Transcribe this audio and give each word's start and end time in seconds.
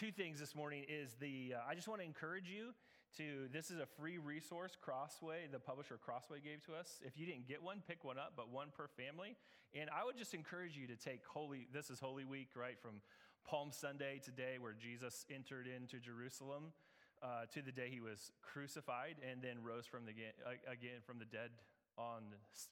two 0.00 0.10
things 0.10 0.40
this 0.40 0.54
morning 0.54 0.82
is 0.88 1.12
the 1.20 1.52
uh, 1.54 1.60
I 1.68 1.74
just 1.74 1.86
want 1.86 2.00
to 2.00 2.06
encourage 2.06 2.48
you 2.48 2.72
to 3.18 3.52
this 3.52 3.70
is 3.70 3.78
a 3.80 3.84
free 4.00 4.16
resource 4.16 4.72
Crossway 4.80 5.44
the 5.52 5.58
publisher 5.58 5.98
Crossway 6.02 6.40
gave 6.40 6.64
to 6.64 6.72
us. 6.72 7.00
If 7.04 7.18
you 7.18 7.26
didn't 7.26 7.46
get 7.46 7.62
one, 7.62 7.82
pick 7.86 8.02
one 8.02 8.16
up, 8.16 8.32
but 8.34 8.48
one 8.48 8.68
per 8.74 8.88
family. 8.88 9.36
And 9.74 9.90
I 9.90 10.02
would 10.02 10.16
just 10.16 10.32
encourage 10.32 10.74
you 10.74 10.86
to 10.86 10.96
take 10.96 11.20
Holy 11.26 11.66
this 11.70 11.90
is 11.90 12.00
Holy 12.00 12.24
Week, 12.24 12.48
right? 12.56 12.80
From 12.80 13.02
Palm 13.46 13.72
Sunday 13.72 14.22
today 14.24 14.56
where 14.58 14.72
Jesus 14.72 15.26
entered 15.28 15.66
into 15.66 15.98
Jerusalem 15.98 16.72
uh, 17.22 17.44
to 17.52 17.60
the 17.60 17.72
day 17.72 17.90
he 17.90 18.00
was 18.00 18.32
crucified 18.40 19.16
and 19.30 19.42
then 19.42 19.62
rose 19.62 19.84
from 19.84 20.06
the 20.06 20.12
again 20.66 21.04
from 21.04 21.18
the 21.18 21.26
dead 21.26 21.50
on 21.98 22.22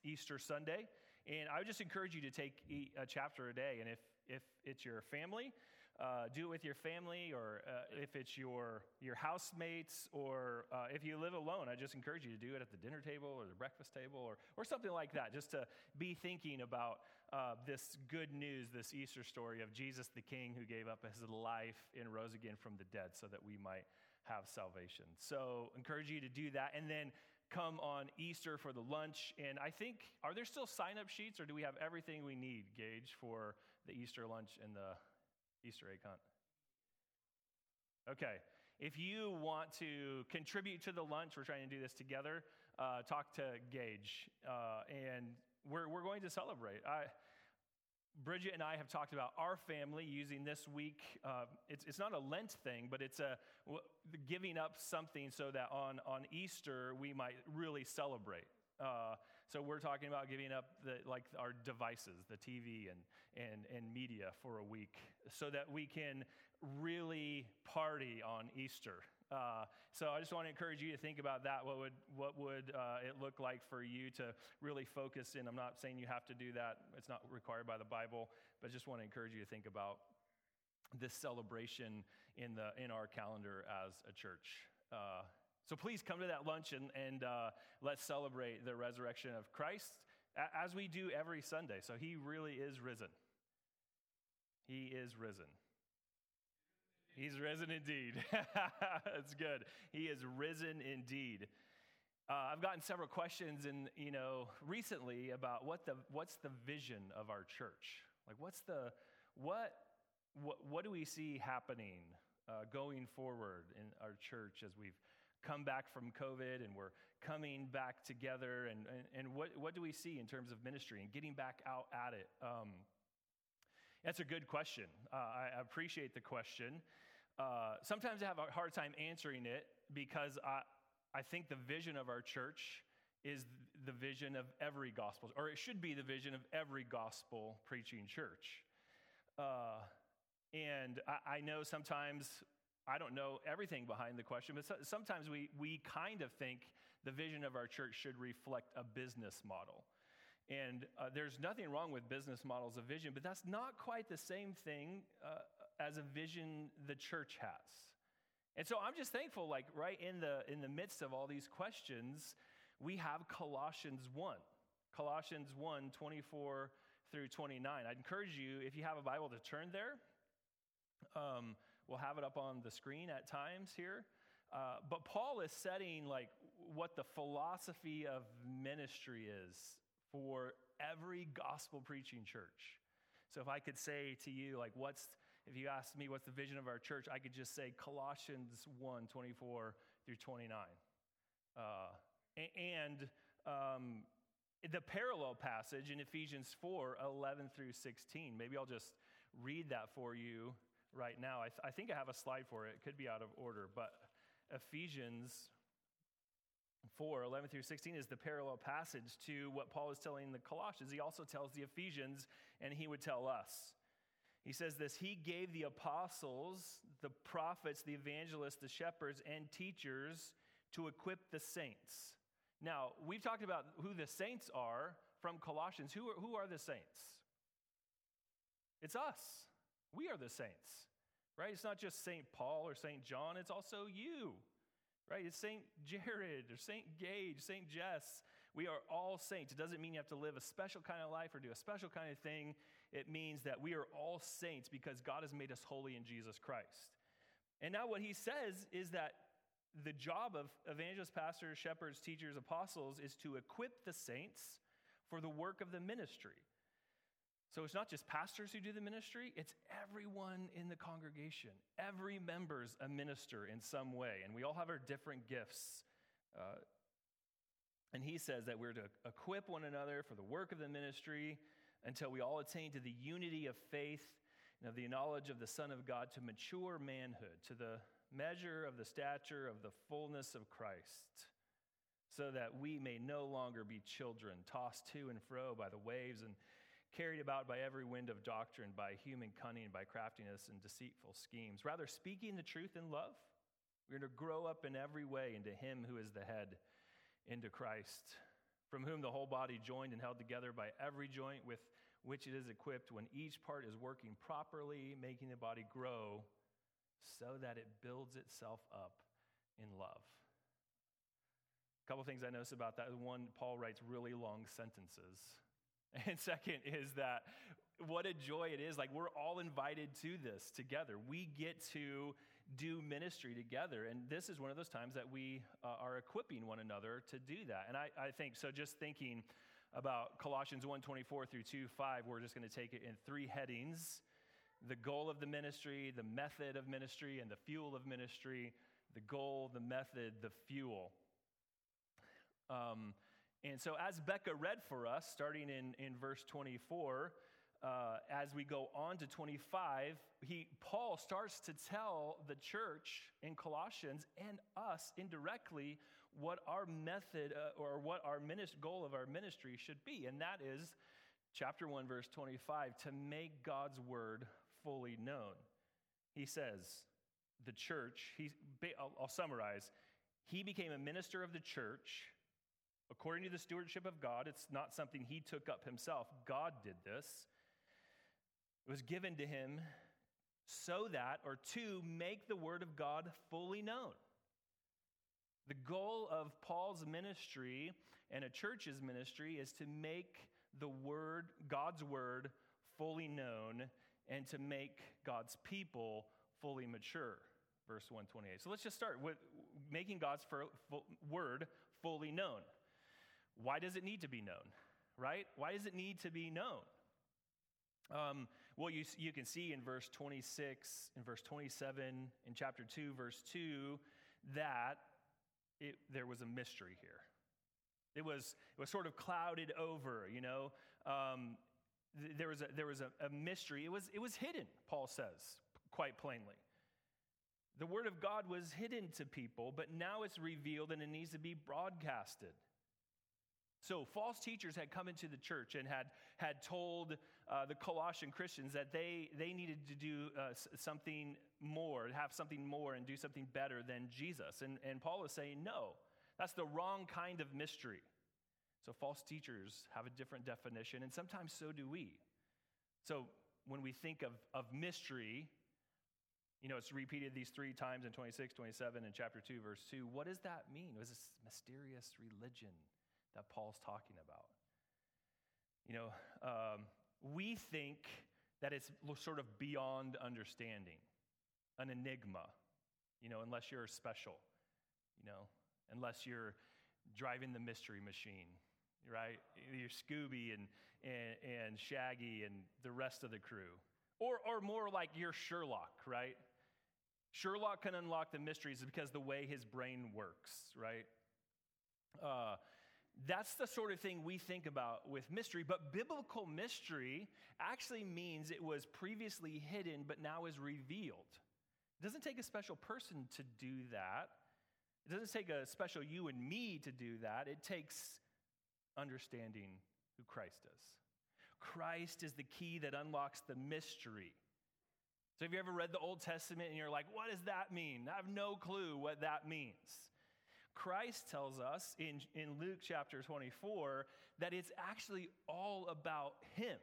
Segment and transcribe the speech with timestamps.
[0.02, 0.88] Easter Sunday.
[1.26, 2.54] And I would just encourage you to take
[2.96, 3.78] a chapter a day.
[3.80, 3.98] And if,
[4.28, 5.52] if it's your family,
[6.00, 10.86] uh, do it with your family, or uh, if it's your, your housemates, or uh,
[10.94, 13.28] if you live alone, I just encourage you to do it at the dinner table
[13.36, 15.66] or the breakfast table or, or something like that, just to
[15.98, 16.98] be thinking about
[17.32, 21.20] uh, this good news, this Easter story of Jesus the King who gave up his
[21.28, 23.84] life and rose again from the dead so that we might
[24.24, 25.04] have salvation.
[25.18, 26.72] So, encourage you to do that.
[26.76, 27.12] And then
[27.50, 29.34] come on Easter for the lunch.
[29.38, 32.36] And I think, are there still sign up sheets or do we have everything we
[32.36, 33.54] need, Gage, for
[33.86, 34.96] the Easter lunch and the
[35.64, 36.20] Easter egg hunt?
[38.10, 38.36] Okay.
[38.80, 42.44] If you want to contribute to the lunch, we're trying to do this together,
[42.78, 43.42] uh, talk to
[43.72, 44.30] Gage.
[44.48, 45.26] Uh, and
[45.68, 46.80] we're, we're going to celebrate.
[46.86, 47.04] I,
[48.24, 51.00] Bridget and I have talked about our family using this week.
[51.24, 53.36] Uh, it's, it's not a Lent thing, but it's a
[54.28, 58.44] giving up something so that on, on Easter we might really celebrate.
[58.80, 59.16] Uh,
[59.52, 63.00] so we're talking about giving up the, like our devices, the TV and,
[63.36, 64.94] and, and media for a week
[65.32, 66.24] so that we can
[66.80, 69.00] really party on Easter.
[69.32, 71.64] Uh, so I just want to encourage you to think about that.
[71.64, 75.48] What would, what would uh, it look like for you to really focus in?
[75.48, 78.28] I'm not saying you have to do that, it's not required by the Bible,
[78.60, 79.98] but I just want to encourage you to think about
[81.00, 82.04] this celebration
[82.36, 84.68] in, the, in our calendar as a church.
[85.68, 87.50] So please come to that lunch and, and uh,
[87.82, 89.98] let's celebrate the resurrection of Christ
[90.64, 91.80] as we do every Sunday.
[91.82, 93.08] So he really is risen.
[94.66, 95.44] He is risen.
[97.14, 98.14] He's risen indeed.
[98.32, 99.64] That's good.
[99.92, 101.48] He is risen indeed.
[102.30, 107.10] Uh, I've gotten several questions, and you know, recently about what the what's the vision
[107.18, 108.04] of our church?
[108.26, 108.92] Like, what's the
[109.34, 109.72] what
[110.34, 112.00] what, what do we see happening
[112.48, 114.92] uh, going forward in our church as we've
[115.42, 118.66] come back from COVID and we're coming back together?
[118.70, 121.60] And and, and what what do we see in terms of ministry and getting back
[121.66, 122.28] out at it?
[122.42, 122.68] Um,
[124.04, 124.84] that's a good question.
[125.12, 126.82] Uh, I appreciate the question.
[127.38, 130.62] Uh, sometimes I have a hard time answering it because I,
[131.14, 132.82] I think the vision of our church
[133.24, 133.46] is
[133.84, 138.06] the vision of every gospel, or it should be the vision of every gospel preaching
[138.06, 138.64] church.
[139.38, 139.82] Uh,
[140.52, 142.28] and I, I, know sometimes
[142.88, 146.68] I don't know everything behind the question, but sometimes we, we kind of think
[147.04, 149.84] the vision of our church should reflect a business model.
[150.48, 154.16] And uh, there's nothing wrong with business models of vision, but that's not quite the
[154.16, 155.40] same thing uh,
[155.78, 157.88] as a vision the church has.
[158.56, 161.46] And so I'm just thankful, like right in the in the midst of all these
[161.46, 162.34] questions,
[162.80, 164.36] we have Colossians 1.
[164.96, 166.70] Colossians 1, 24
[167.12, 167.84] through 29.
[167.88, 169.94] I'd encourage you, if you have a Bible, to turn there.
[171.14, 171.54] Um,
[171.88, 174.04] we'll have it up on the screen at times here.
[174.52, 176.28] Uh, but Paul is setting like
[176.74, 178.22] what the philosophy of
[178.62, 179.56] ministry is
[180.12, 182.78] for every gospel preaching church.
[183.34, 185.08] So if I could say to you, like, what's,
[185.46, 188.66] if you asked me what's the vision of our church, I could just say Colossians
[188.78, 190.56] 1 24 through 29.
[191.56, 191.60] Uh,
[192.56, 193.08] and
[193.46, 194.02] um,
[194.72, 198.34] the parallel passage in Ephesians 4 11 through 16.
[198.38, 198.92] Maybe I'll just
[199.42, 200.54] read that for you
[200.98, 201.38] right now.
[201.40, 202.74] I, th- I think I have a slide for it.
[202.76, 203.90] It could be out of order, but
[204.50, 205.32] Ephesians
[206.96, 210.92] 4, 11 through 16 is the parallel passage to what Paul is telling the Colossians.
[210.92, 212.26] He also tells the Ephesians,
[212.60, 213.74] and he would tell us.
[214.44, 220.32] He says this He gave the apostles, the prophets, the evangelists, the shepherds, and teachers
[220.74, 222.14] to equip the saints.
[222.60, 225.92] Now, we've talked about who the saints are from Colossians.
[225.92, 227.16] Who are, who are the saints?
[228.82, 229.20] It's us.
[229.94, 230.88] We are the saints,
[231.36, 231.50] right?
[231.52, 232.24] It's not just St.
[232.32, 233.04] Paul or St.
[233.04, 234.34] John, it's also you
[235.10, 235.22] right?
[235.26, 235.60] It's St.
[235.86, 236.84] Jared or St.
[236.98, 237.68] Gage, St.
[237.68, 238.22] Jess.
[238.54, 239.52] We are all saints.
[239.52, 241.56] It doesn't mean you have to live a special kind of life or do a
[241.56, 242.54] special kind of thing.
[242.92, 246.38] It means that we are all saints because God has made us holy in Jesus
[246.38, 246.92] Christ.
[247.60, 249.12] And now, what he says is that
[249.84, 254.40] the job of evangelists, pastors, shepherds, teachers, apostles is to equip the saints
[255.08, 256.38] for the work of the ministry.
[257.54, 261.50] So it's not just pastors who do the ministry, it's everyone in the congregation.
[261.78, 265.84] Every member's a minister in some way, and we all have our different gifts.
[266.38, 266.60] Uh,
[267.94, 271.38] and he says that we're to equip one another for the work of the ministry
[271.86, 274.04] until we all attain to the unity of faith
[274.60, 277.78] and of the knowledge of the Son of God to mature manhood, to the
[278.14, 281.28] measure of the stature of the fullness of Christ,
[282.14, 286.22] so that we may no longer be children, tossed to and fro by the waves
[286.22, 286.34] and
[286.96, 291.64] carried about by every wind of doctrine, by human cunning, by craftiness and deceitful schemes.
[291.64, 293.14] Rather, speaking the truth in love,
[293.88, 296.56] we're going to grow up in every way into Him who is the head,
[297.26, 298.16] into Christ,
[298.70, 301.60] from whom the whole body joined and held together by every joint with
[302.04, 306.22] which it is equipped, when each part is working properly, making the body grow
[307.18, 308.92] so that it builds itself up
[309.58, 310.02] in love.
[311.84, 312.92] A couple things I notice about that.
[312.92, 315.18] One, Paul writes really long sentences.
[316.06, 317.22] And second is that
[317.86, 318.76] what a joy it is.
[318.78, 320.94] Like, we're all invited to this together.
[321.08, 322.14] We get to
[322.56, 323.86] do ministry together.
[323.90, 327.18] And this is one of those times that we uh, are equipping one another to
[327.18, 327.66] do that.
[327.68, 329.22] And I, I think so, just thinking
[329.74, 333.26] about Colossians 1 24 through 2 5, we're just going to take it in three
[333.26, 334.00] headings
[334.66, 338.52] the goal of the ministry, the method of ministry, and the fuel of ministry.
[338.94, 340.90] The goal, the method, the fuel.
[342.50, 342.94] Um,
[343.44, 347.12] and so, as Becca read for us, starting in, in verse 24,
[347.62, 347.68] uh,
[348.10, 354.06] as we go on to 25, he, Paul starts to tell the church in Colossians
[354.28, 355.78] and us indirectly
[356.20, 360.06] what our method uh, or what our minist- goal of our ministry should be.
[360.06, 360.76] And that is,
[361.34, 364.26] chapter 1, verse 25, to make God's word
[364.64, 365.34] fully known.
[366.14, 366.82] He says,
[367.46, 368.30] the church, he,
[368.78, 369.70] I'll, I'll summarize,
[370.26, 372.12] he became a minister of the church
[372.90, 376.06] According to the stewardship of God, it's not something he took up himself.
[376.26, 377.06] God did this.
[378.66, 379.60] It was given to him
[380.46, 383.92] so that, or to make the word of God fully known.
[385.48, 387.74] The goal of Paul's ministry
[388.10, 390.26] and a church's ministry is to make
[390.58, 392.30] the word, God's word,
[392.78, 393.64] fully known
[394.08, 396.06] and to make God's people
[396.40, 397.18] fully mature.
[397.66, 398.40] Verse 128.
[398.42, 399.16] So let's just start with
[399.70, 400.24] making God's
[401.10, 401.46] word
[401.82, 402.40] fully known.
[403.42, 404.52] Why does it need to be known?
[404.96, 405.26] Right?
[405.36, 406.64] Why does it need to be known?
[407.90, 411.82] Um, well, you, you can see in verse 26, in verse 27,
[412.26, 413.78] in chapter 2, verse 2,
[414.34, 414.78] that
[415.60, 416.90] it, there was a mystery here.
[417.94, 420.52] It was, it was sort of clouded over, you know.
[420.86, 421.36] Um,
[422.00, 423.64] th- there was, a, there was a, a mystery.
[423.64, 425.38] It was, it was hidden, Paul says
[425.70, 426.34] quite plainly.
[427.60, 431.10] The word of God was hidden to people, but now it's revealed and it needs
[431.10, 432.34] to be broadcasted.
[433.60, 436.96] So, false teachers had come into the church and had, had told
[437.30, 442.46] uh, the Colossian Christians that they, they needed to do uh, something more, have something
[442.46, 444.42] more, and do something better than Jesus.
[444.42, 445.72] And, and Paul is saying, no,
[446.18, 447.82] that's the wrong kind of mystery.
[448.64, 451.90] So, false teachers have a different definition, and sometimes so do we.
[452.84, 453.06] So,
[453.48, 455.26] when we think of, of mystery,
[456.42, 459.88] you know, it's repeated these three times in 26, 27, and chapter 2, verse 2.
[459.92, 460.70] What does that mean?
[460.76, 462.54] It was this mysterious religion
[463.18, 464.30] that Paul's talking about.
[465.66, 465.88] You know,
[466.22, 466.60] um,
[467.02, 467.78] we think
[468.40, 468.70] that it's
[469.02, 470.78] sort of beyond understanding,
[471.58, 472.30] an enigma,
[473.02, 474.14] you know, unless you're special,
[475.00, 475.26] you know,
[475.72, 476.34] unless you're
[476.96, 478.30] driving the mystery machine,
[478.86, 479.18] right?
[479.52, 480.46] You're Scooby and,
[480.84, 483.58] and, and Shaggy and the rest of the crew.
[483.98, 486.14] Or, or more like you're Sherlock, right?
[487.10, 490.86] Sherlock can unlock the mysteries because the way his brain works, right?
[492.00, 492.36] Uh,
[493.06, 497.08] that's the sort of thing we think about with mystery, but biblical mystery
[497.40, 501.06] actually means it was previously hidden but now is revealed.
[501.80, 504.08] It doesn't take a special person to do that.
[504.86, 507.28] It doesn't take a special you and me to do that.
[507.28, 507.76] It takes
[508.76, 509.50] understanding
[509.96, 510.64] who Christ is.
[511.40, 514.12] Christ is the key that unlocks the mystery.
[515.18, 517.88] So, have you ever read the Old Testament and you're like, what does that mean?
[517.92, 519.54] I have no clue what that means.
[520.62, 523.86] Christ tells us in, in Luke chapter 24
[524.18, 526.56] that it's actually all about Him.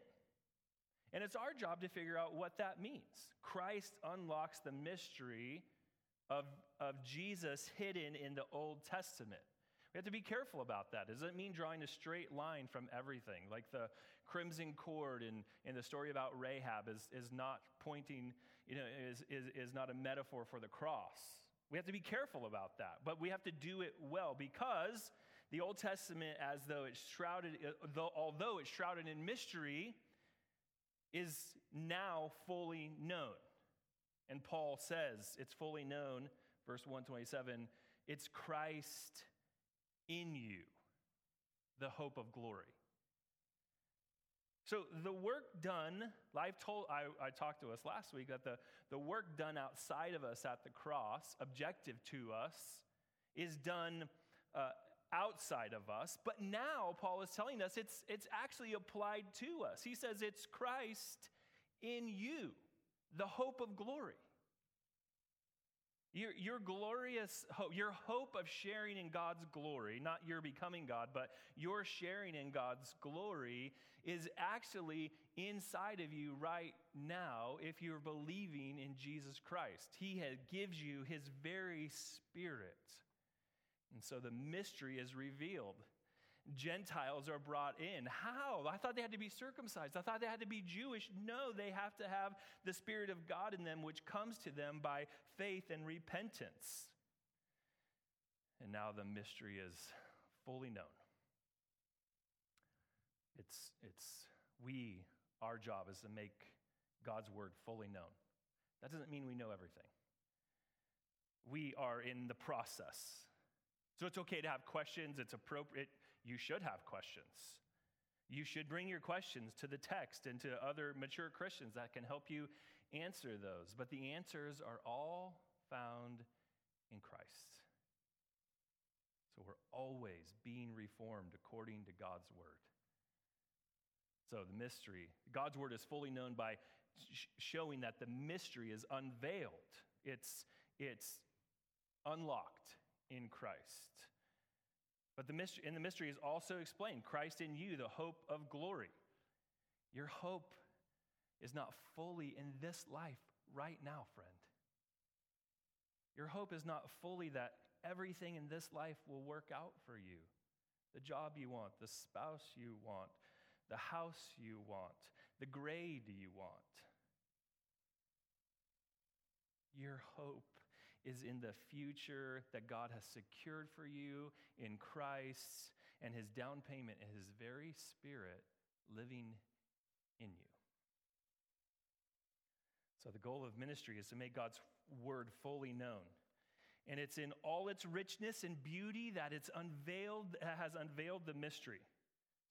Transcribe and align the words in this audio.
And 1.13 1.23
it's 1.23 1.35
our 1.35 1.53
job 1.57 1.81
to 1.81 1.87
figure 1.87 2.17
out 2.17 2.35
what 2.35 2.57
that 2.57 2.81
means. 2.81 3.31
Christ 3.41 3.93
unlocks 4.03 4.59
the 4.59 4.73
mystery 4.73 5.63
of, 6.29 6.43
of 6.81 6.95
Jesus 7.05 7.69
hidden 7.77 8.15
in 8.15 8.35
the 8.35 8.43
Old 8.51 8.83
Testament. 8.83 9.41
We 9.93 9.97
have 9.97 10.05
to 10.05 10.11
be 10.11 10.19
careful 10.19 10.59
about 10.59 10.91
that. 10.91 11.07
Does 11.07 11.21
it 11.21 11.37
mean 11.37 11.53
drawing 11.53 11.81
a 11.81 11.87
straight 11.87 12.33
line 12.33 12.67
from 12.69 12.89
everything? 12.97 13.43
Like 13.49 13.63
the 13.71 13.87
crimson 14.25 14.73
cord 14.75 15.23
in, 15.23 15.45
in 15.63 15.73
the 15.73 15.83
story 15.83 16.11
about 16.11 16.37
Rahab 16.37 16.89
is, 16.93 17.07
is 17.13 17.31
not 17.31 17.61
pointing, 17.79 18.33
you 18.67 18.75
know, 18.75 18.83
is, 19.09 19.23
is, 19.29 19.45
is 19.55 19.73
not 19.73 19.89
a 19.89 19.93
metaphor 19.93 20.43
for 20.43 20.59
the 20.59 20.67
cross. 20.67 21.17
We 21.71 21.77
have 21.77 21.85
to 21.85 21.91
be 21.91 21.99
careful 21.99 22.45
about 22.45 22.77
that, 22.77 22.97
but 23.03 23.19
we 23.19 23.29
have 23.29 23.43
to 23.43 23.51
do 23.51 23.81
it 23.81 23.93
well 23.99 24.35
because 24.37 25.11
the 25.51 25.61
Old 25.61 25.77
Testament, 25.77 26.37
as 26.39 26.65
though 26.67 26.85
it's 26.85 27.01
shrouded, 27.15 27.57
uh, 27.65 27.87
though, 27.93 28.11
although 28.15 28.59
it's 28.59 28.69
shrouded 28.69 29.07
in 29.07 29.25
mystery, 29.25 29.95
is 31.13 31.35
now 31.73 32.31
fully 32.45 32.91
known. 33.01 33.35
And 34.29 34.43
Paul 34.43 34.77
says 34.81 35.35
it's 35.39 35.53
fully 35.53 35.83
known, 35.83 36.29
verse 36.67 36.85
127, 36.85 37.67
it's 38.07 38.27
Christ 38.27 39.23
in 40.07 40.35
you, 40.35 40.59
the 41.79 41.89
hope 41.89 42.17
of 42.17 42.31
glory. 42.31 42.65
So 44.65 44.77
the 45.03 45.13
work 45.13 45.61
done, 45.61 46.03
I've 46.35 46.57
told, 46.57 46.85
I, 46.89 47.03
I 47.23 47.29
talked 47.29 47.61
to 47.61 47.71
us 47.71 47.85
last 47.85 48.13
week 48.15 48.29
that 48.29 48.43
the, 48.43 48.57
the 48.89 48.97
work 48.97 49.37
done 49.37 49.57
outside 49.59 50.15
of 50.15 50.23
us 50.23 50.43
at 50.43 50.63
the 50.63 50.71
cross, 50.71 51.35
objective 51.39 52.03
to 52.11 52.31
us, 52.33 52.55
is 53.35 53.55
done 53.55 54.05
uh, 54.55 54.69
outside 55.13 55.73
of 55.73 55.87
us. 55.89 56.17
But 56.25 56.41
now 56.41 56.95
Paul 56.99 57.21
is 57.21 57.29
telling 57.29 57.61
us 57.61 57.77
it's, 57.77 58.03
it's 58.07 58.27
actually 58.33 58.73
applied 58.73 59.25
to 59.39 59.65
us. 59.71 59.83
He 59.83 59.93
says 59.93 60.23
it's 60.23 60.47
Christ 60.47 61.29
in 61.83 62.07
you, 62.07 62.49
the 63.15 63.27
hope 63.27 63.61
of 63.61 63.75
glory. 63.75 64.15
Your, 66.15 66.31
your 66.37 66.59
glorious 66.59 67.45
hope, 67.51 67.75
your 67.75 67.91
hope 67.91 68.37
of 68.39 68.47
sharing 68.47 68.95
in 68.95 69.09
God's 69.09 69.43
glory, 69.51 69.99
not 70.01 70.19
your 70.25 70.39
becoming 70.39 70.85
God, 70.85 71.09
but 71.13 71.27
your 71.57 71.83
sharing 71.83 72.35
in 72.35 72.51
God's 72.51 72.95
glory 73.01 73.73
is 74.05 74.29
actually 74.37 75.11
inside 75.35 75.99
of 75.99 76.13
you 76.13 76.37
right 76.39 76.73
now 76.95 77.57
if 77.59 77.81
you're 77.81 77.99
believing 77.99 78.79
in 78.79 78.95
Jesus 78.97 79.41
Christ. 79.43 79.89
He 79.99 80.19
has, 80.19 80.37
gives 80.49 80.81
you 80.81 81.03
his 81.05 81.23
very 81.43 81.89
spirit. 81.91 82.77
And 83.93 84.01
so 84.01 84.19
the 84.19 84.31
mystery 84.31 84.97
is 84.97 85.13
revealed. 85.15 85.75
Gentiles 86.55 87.27
are 87.27 87.39
brought 87.39 87.75
in. 87.79 88.05
How? 88.05 88.65
I 88.69 88.77
thought 88.77 88.95
they 88.95 89.01
had 89.01 89.11
to 89.13 89.17
be 89.17 89.29
circumcised. 89.29 89.97
I 89.97 90.01
thought 90.01 90.21
they 90.21 90.27
had 90.27 90.41
to 90.41 90.47
be 90.47 90.61
Jewish. 90.65 91.09
No, 91.25 91.51
they 91.55 91.71
have 91.71 91.97
to 91.97 92.03
have 92.03 92.33
the 92.65 92.73
Spirit 92.73 93.09
of 93.09 93.27
God 93.27 93.53
in 93.57 93.63
them, 93.63 93.81
which 93.81 94.05
comes 94.05 94.37
to 94.39 94.51
them 94.51 94.79
by 94.81 95.07
faith 95.37 95.71
and 95.71 95.85
repentance. 95.85 96.87
And 98.61 98.71
now 98.71 98.89
the 98.95 99.03
mystery 99.03 99.55
is 99.57 99.75
fully 100.45 100.69
known. 100.69 100.83
It's, 103.39 103.71
it's 103.81 104.05
we, 104.63 105.03
our 105.41 105.57
job 105.57 105.87
is 105.91 105.99
to 106.01 106.09
make 106.09 106.53
God's 107.05 107.29
word 107.29 107.51
fully 107.65 107.87
known. 107.91 108.13
That 108.81 108.91
doesn't 108.91 109.09
mean 109.09 109.25
we 109.25 109.35
know 109.35 109.51
everything. 109.51 109.89
We 111.49 111.73
are 111.77 112.01
in 112.01 112.27
the 112.27 112.33
process. 112.33 113.25
So 113.99 114.07
it's 114.07 114.17
okay 114.17 114.41
to 114.41 114.49
have 114.49 114.65
questions. 114.65 115.19
It's 115.19 115.33
appropriate. 115.33 115.89
You 116.25 116.37
should 116.37 116.63
have 116.63 116.83
questions. 116.85 117.61
You 118.27 118.43
should 118.43 118.67
bring 118.67 118.87
your 118.87 118.99
questions 118.99 119.53
to 119.61 119.67
the 119.67 119.77
text 119.77 120.25
and 120.25 120.41
to 120.41 120.57
other 120.67 120.95
mature 120.99 121.29
Christians 121.29 121.75
that 121.75 121.93
can 121.93 122.03
help 122.03 122.23
you 122.27 122.47
answer 122.91 123.37
those. 123.37 123.75
But 123.77 123.89
the 123.89 124.11
answers 124.13 124.61
are 124.65 124.79
all 124.85 125.41
found 125.69 126.23
in 126.91 126.99
Christ. 126.99 127.61
So 129.35 129.43
we're 129.45 129.61
always 129.71 130.33
being 130.43 130.69
reformed 130.73 131.33
according 131.35 131.83
to 131.85 131.91
God's 131.99 132.31
word. 132.35 132.65
So 134.31 134.37
the 134.49 134.57
mystery, 134.57 135.09
God's 135.31 135.57
word 135.57 135.73
is 135.73 135.85
fully 135.87 136.09
known 136.09 136.33
by 136.33 136.55
showing 137.37 137.81
that 137.81 137.99
the 137.99 138.07
mystery 138.07 138.71
is 138.71 138.85
unveiled. 138.89 139.51
It's, 140.03 140.45
it's 140.79 141.19
unlocked 142.05 142.77
in 143.11 143.27
Christ. 143.29 143.91
But 145.15 145.27
the 145.27 145.33
mystery, 145.33 145.63
in 145.65 145.73
the 145.73 145.79
mystery 145.79 146.09
is 146.09 146.17
also 146.21 146.57
explained 146.57 147.03
Christ 147.03 147.39
in 147.41 147.55
you, 147.55 147.77
the 147.77 147.87
hope 147.87 148.17
of 148.27 148.49
glory. 148.49 148.91
Your 149.93 150.07
hope 150.07 150.53
is 151.41 151.53
not 151.53 151.73
fully 151.95 152.35
in 152.37 152.53
this 152.61 152.85
life 152.91 153.19
right 153.53 153.77
now, 153.83 154.05
friend. 154.13 154.29
Your 156.17 156.27
hope 156.27 156.53
is 156.53 156.65
not 156.65 156.89
fully 157.01 157.29
that 157.29 157.51
everything 157.89 158.35
in 158.35 158.49
this 158.49 158.69
life 158.73 158.97
will 159.07 159.21
work 159.21 159.45
out 159.53 159.73
for 159.85 159.97
you 159.97 160.17
the 160.93 161.01
job 161.01 161.33
you 161.35 161.49
want, 161.49 161.73
the 161.81 161.87
spouse 161.87 162.53
you 162.55 162.73
want, 162.81 163.11
the 163.69 163.75
house 163.75 164.33
you 164.37 164.59
want, 164.65 164.93
the 165.41 165.45
grade 165.45 166.03
you 166.07 166.29
want. 166.33 166.51
Your 169.77 170.01
hope 170.15 170.45
is 171.05 171.23
in 171.23 171.39
the 171.39 171.53
future 171.69 172.43
that 172.53 172.67
God 172.67 172.89
has 172.93 173.03
secured 173.03 173.69
for 173.75 173.85
you 173.85 174.31
in 174.57 174.77
Christ 174.77 175.71
and 176.01 176.13
his 176.13 176.29
down 176.29 176.61
payment 176.67 176.97
and 177.01 177.09
his 177.13 177.27
very 177.39 177.73
spirit 177.73 178.43
living 178.95 179.33
in 180.19 180.27
you. 180.27 180.49
So, 183.03 183.11
the 183.11 183.19
goal 183.19 183.45
of 183.45 183.57
ministry 183.57 183.97
is 183.99 184.07
to 184.07 184.15
make 184.15 184.35
God's 184.35 184.59
word 185.03 185.29
fully 185.43 185.73
known. 185.73 186.09
And 186.87 186.99
it's 186.99 187.17
in 187.17 187.33
all 187.43 187.67
its 187.67 187.85
richness 187.85 188.43
and 188.43 188.61
beauty 188.63 189.11
that 189.15 189.31
it's 189.31 189.49
unveiled, 189.55 190.35
has 190.41 190.73
unveiled 190.79 191.23
the 191.25 191.33
mystery. 191.33 191.81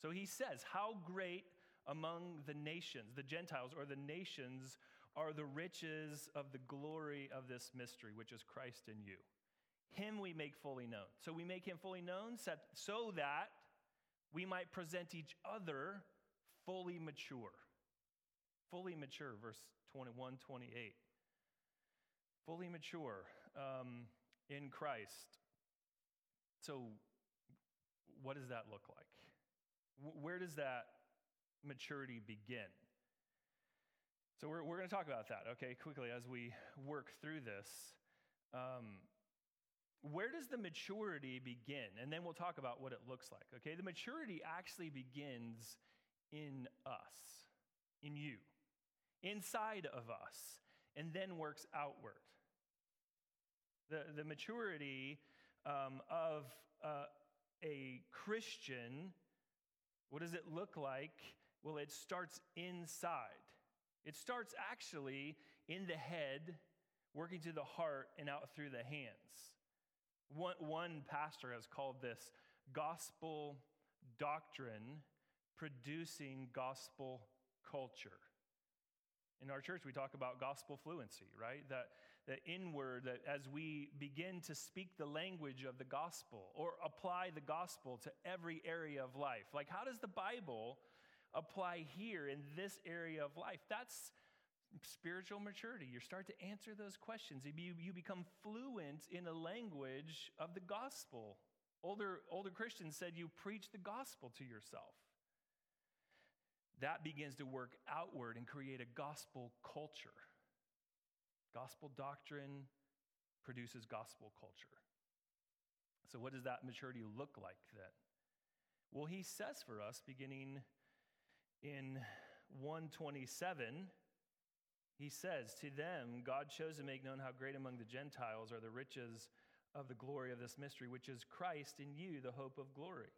So 0.00 0.10
he 0.10 0.26
says, 0.26 0.64
How 0.72 0.96
great 1.04 1.44
among 1.86 2.40
the 2.46 2.54
nations, 2.54 3.14
the 3.14 3.22
Gentiles 3.22 3.72
or 3.76 3.84
the 3.84 3.96
nations, 3.96 4.76
are 5.16 5.32
the 5.32 5.44
riches 5.44 6.28
of 6.34 6.46
the 6.52 6.58
glory 6.66 7.30
of 7.36 7.48
this 7.48 7.70
mystery, 7.76 8.10
which 8.14 8.32
is 8.32 8.42
Christ 8.42 8.88
in 8.88 9.02
you. 9.04 9.16
Him 9.90 10.20
we 10.20 10.32
make 10.32 10.56
fully 10.56 10.86
known. 10.86 11.06
So 11.24 11.32
we 11.32 11.44
make 11.44 11.64
him 11.64 11.78
fully 11.80 12.00
known 12.00 12.36
so 12.74 13.12
that 13.16 13.50
we 14.32 14.44
might 14.44 14.72
present 14.72 15.14
each 15.14 15.36
other 15.44 16.02
fully 16.66 16.98
mature. 16.98 17.52
Fully 18.70 18.96
mature, 18.96 19.34
verse 19.40 19.58
21, 19.92 20.38
28. 20.44 20.94
Fully 22.44 22.68
mature 22.68 23.24
um, 23.56 24.06
in 24.50 24.68
Christ. 24.68 25.38
So, 26.60 26.82
what 28.22 28.36
does 28.36 28.48
that 28.48 28.64
look 28.70 28.82
like? 28.88 29.06
Where 30.20 30.38
does 30.38 30.54
that 30.54 30.86
maturity 31.64 32.20
begin? 32.26 32.66
So 34.44 34.50
we're, 34.50 34.62
we're 34.62 34.76
going 34.76 34.90
to 34.90 34.94
talk 34.94 35.06
about 35.06 35.26
that, 35.30 35.44
okay, 35.52 35.74
quickly 35.82 36.08
as 36.14 36.28
we 36.28 36.52
work 36.84 37.06
through 37.22 37.40
this. 37.40 37.66
Um, 38.52 38.98
where 40.02 40.30
does 40.30 40.48
the 40.48 40.58
maturity 40.58 41.40
begin? 41.42 41.88
And 41.98 42.12
then 42.12 42.24
we'll 42.24 42.34
talk 42.34 42.58
about 42.58 42.78
what 42.78 42.92
it 42.92 42.98
looks 43.08 43.32
like, 43.32 43.46
okay? 43.56 43.74
The 43.74 43.82
maturity 43.82 44.42
actually 44.44 44.90
begins 44.90 45.78
in 46.30 46.68
us, 46.84 47.46
in 48.02 48.16
you, 48.16 48.34
inside 49.22 49.86
of 49.86 50.10
us, 50.10 50.60
and 50.94 51.14
then 51.14 51.38
works 51.38 51.64
outward. 51.74 52.20
The, 53.88 54.02
the 54.14 54.24
maturity 54.24 55.20
um, 55.64 56.02
of 56.10 56.44
uh, 56.84 57.04
a 57.64 58.02
Christian, 58.12 59.14
what 60.10 60.20
does 60.20 60.34
it 60.34 60.44
look 60.54 60.76
like? 60.76 61.16
Well, 61.62 61.78
it 61.78 61.90
starts 61.90 62.42
inside. 62.56 63.43
It 64.04 64.16
starts 64.16 64.54
actually 64.70 65.36
in 65.68 65.86
the 65.86 65.94
head, 65.94 66.54
working 67.14 67.40
to 67.40 67.52
the 67.52 67.62
heart 67.62 68.08
and 68.18 68.28
out 68.28 68.54
through 68.54 68.70
the 68.70 68.84
hands. 68.84 69.52
One, 70.28 70.54
one 70.58 71.02
pastor 71.08 71.52
has 71.52 71.66
called 71.66 71.96
this 72.02 72.32
gospel 72.72 73.56
doctrine 74.18 75.02
producing 75.56 76.48
gospel 76.52 77.22
culture. 77.70 78.18
In 79.42 79.50
our 79.50 79.60
church, 79.60 79.82
we 79.84 79.92
talk 79.92 80.14
about 80.14 80.40
gospel 80.40 80.78
fluency, 80.82 81.26
right? 81.40 81.68
That, 81.68 81.88
that 82.26 82.40
inward, 82.46 83.04
that 83.04 83.20
as 83.28 83.48
we 83.48 83.90
begin 83.98 84.40
to 84.46 84.54
speak 84.54 84.96
the 84.96 85.06
language 85.06 85.64
of 85.68 85.78
the 85.78 85.84
gospel 85.84 86.48
or 86.54 86.74
apply 86.84 87.30
the 87.34 87.40
gospel 87.40 88.00
to 88.04 88.10
every 88.24 88.62
area 88.64 89.04
of 89.04 89.16
life. 89.16 89.44
Like, 89.52 89.68
how 89.68 89.84
does 89.84 89.98
the 89.98 90.08
Bible 90.08 90.78
apply 91.34 91.86
here 91.96 92.28
in 92.28 92.38
this 92.56 92.78
area 92.86 93.24
of 93.24 93.36
life. 93.36 93.60
That's 93.68 94.12
spiritual 94.82 95.40
maturity. 95.40 95.86
You 95.90 96.00
start 96.00 96.26
to 96.26 96.42
answer 96.42 96.72
those 96.76 96.96
questions. 96.96 97.44
You, 97.44 97.74
you 97.78 97.92
become 97.92 98.24
fluent 98.42 99.06
in 99.10 99.24
the 99.24 99.32
language 99.32 100.32
of 100.38 100.54
the 100.54 100.60
gospel. 100.60 101.36
Older, 101.82 102.20
older 102.30 102.50
Christians 102.50 102.96
said 102.96 103.12
you 103.14 103.30
preach 103.42 103.70
the 103.70 103.78
gospel 103.78 104.32
to 104.38 104.44
yourself. 104.44 104.94
That 106.80 107.04
begins 107.04 107.36
to 107.36 107.44
work 107.44 107.76
outward 107.88 108.36
and 108.36 108.46
create 108.46 108.80
a 108.80 108.96
gospel 108.96 109.52
culture. 109.62 110.18
Gospel 111.54 111.90
doctrine 111.96 112.66
produces 113.44 113.84
gospel 113.84 114.32
culture. 114.40 114.74
So, 116.10 116.18
what 116.18 116.32
does 116.32 116.44
that 116.44 116.64
maturity 116.64 117.02
look 117.16 117.38
like 117.40 117.58
then? 117.74 117.94
Well, 118.92 119.06
he 119.06 119.22
says 119.22 119.62
for 119.64 119.80
us, 119.80 120.02
beginning 120.04 120.62
in 121.64 121.98
127, 122.60 123.88
he 124.98 125.08
says, 125.08 125.54
To 125.60 125.70
them, 125.70 126.22
God 126.24 126.46
chose 126.56 126.76
to 126.76 126.84
make 126.84 127.04
known 127.04 127.18
how 127.18 127.30
great 127.36 127.56
among 127.56 127.78
the 127.78 127.84
Gentiles 127.84 128.52
are 128.52 128.60
the 128.60 128.70
riches 128.70 129.28
of 129.74 129.88
the 129.88 129.94
glory 129.94 130.30
of 130.30 130.38
this 130.38 130.56
mystery, 130.58 130.86
which 130.86 131.08
is 131.08 131.24
Christ 131.24 131.80
in 131.80 131.94
you, 131.94 132.20
the 132.20 132.32
hope 132.32 132.58
of 132.58 132.74
glory. 132.74 133.10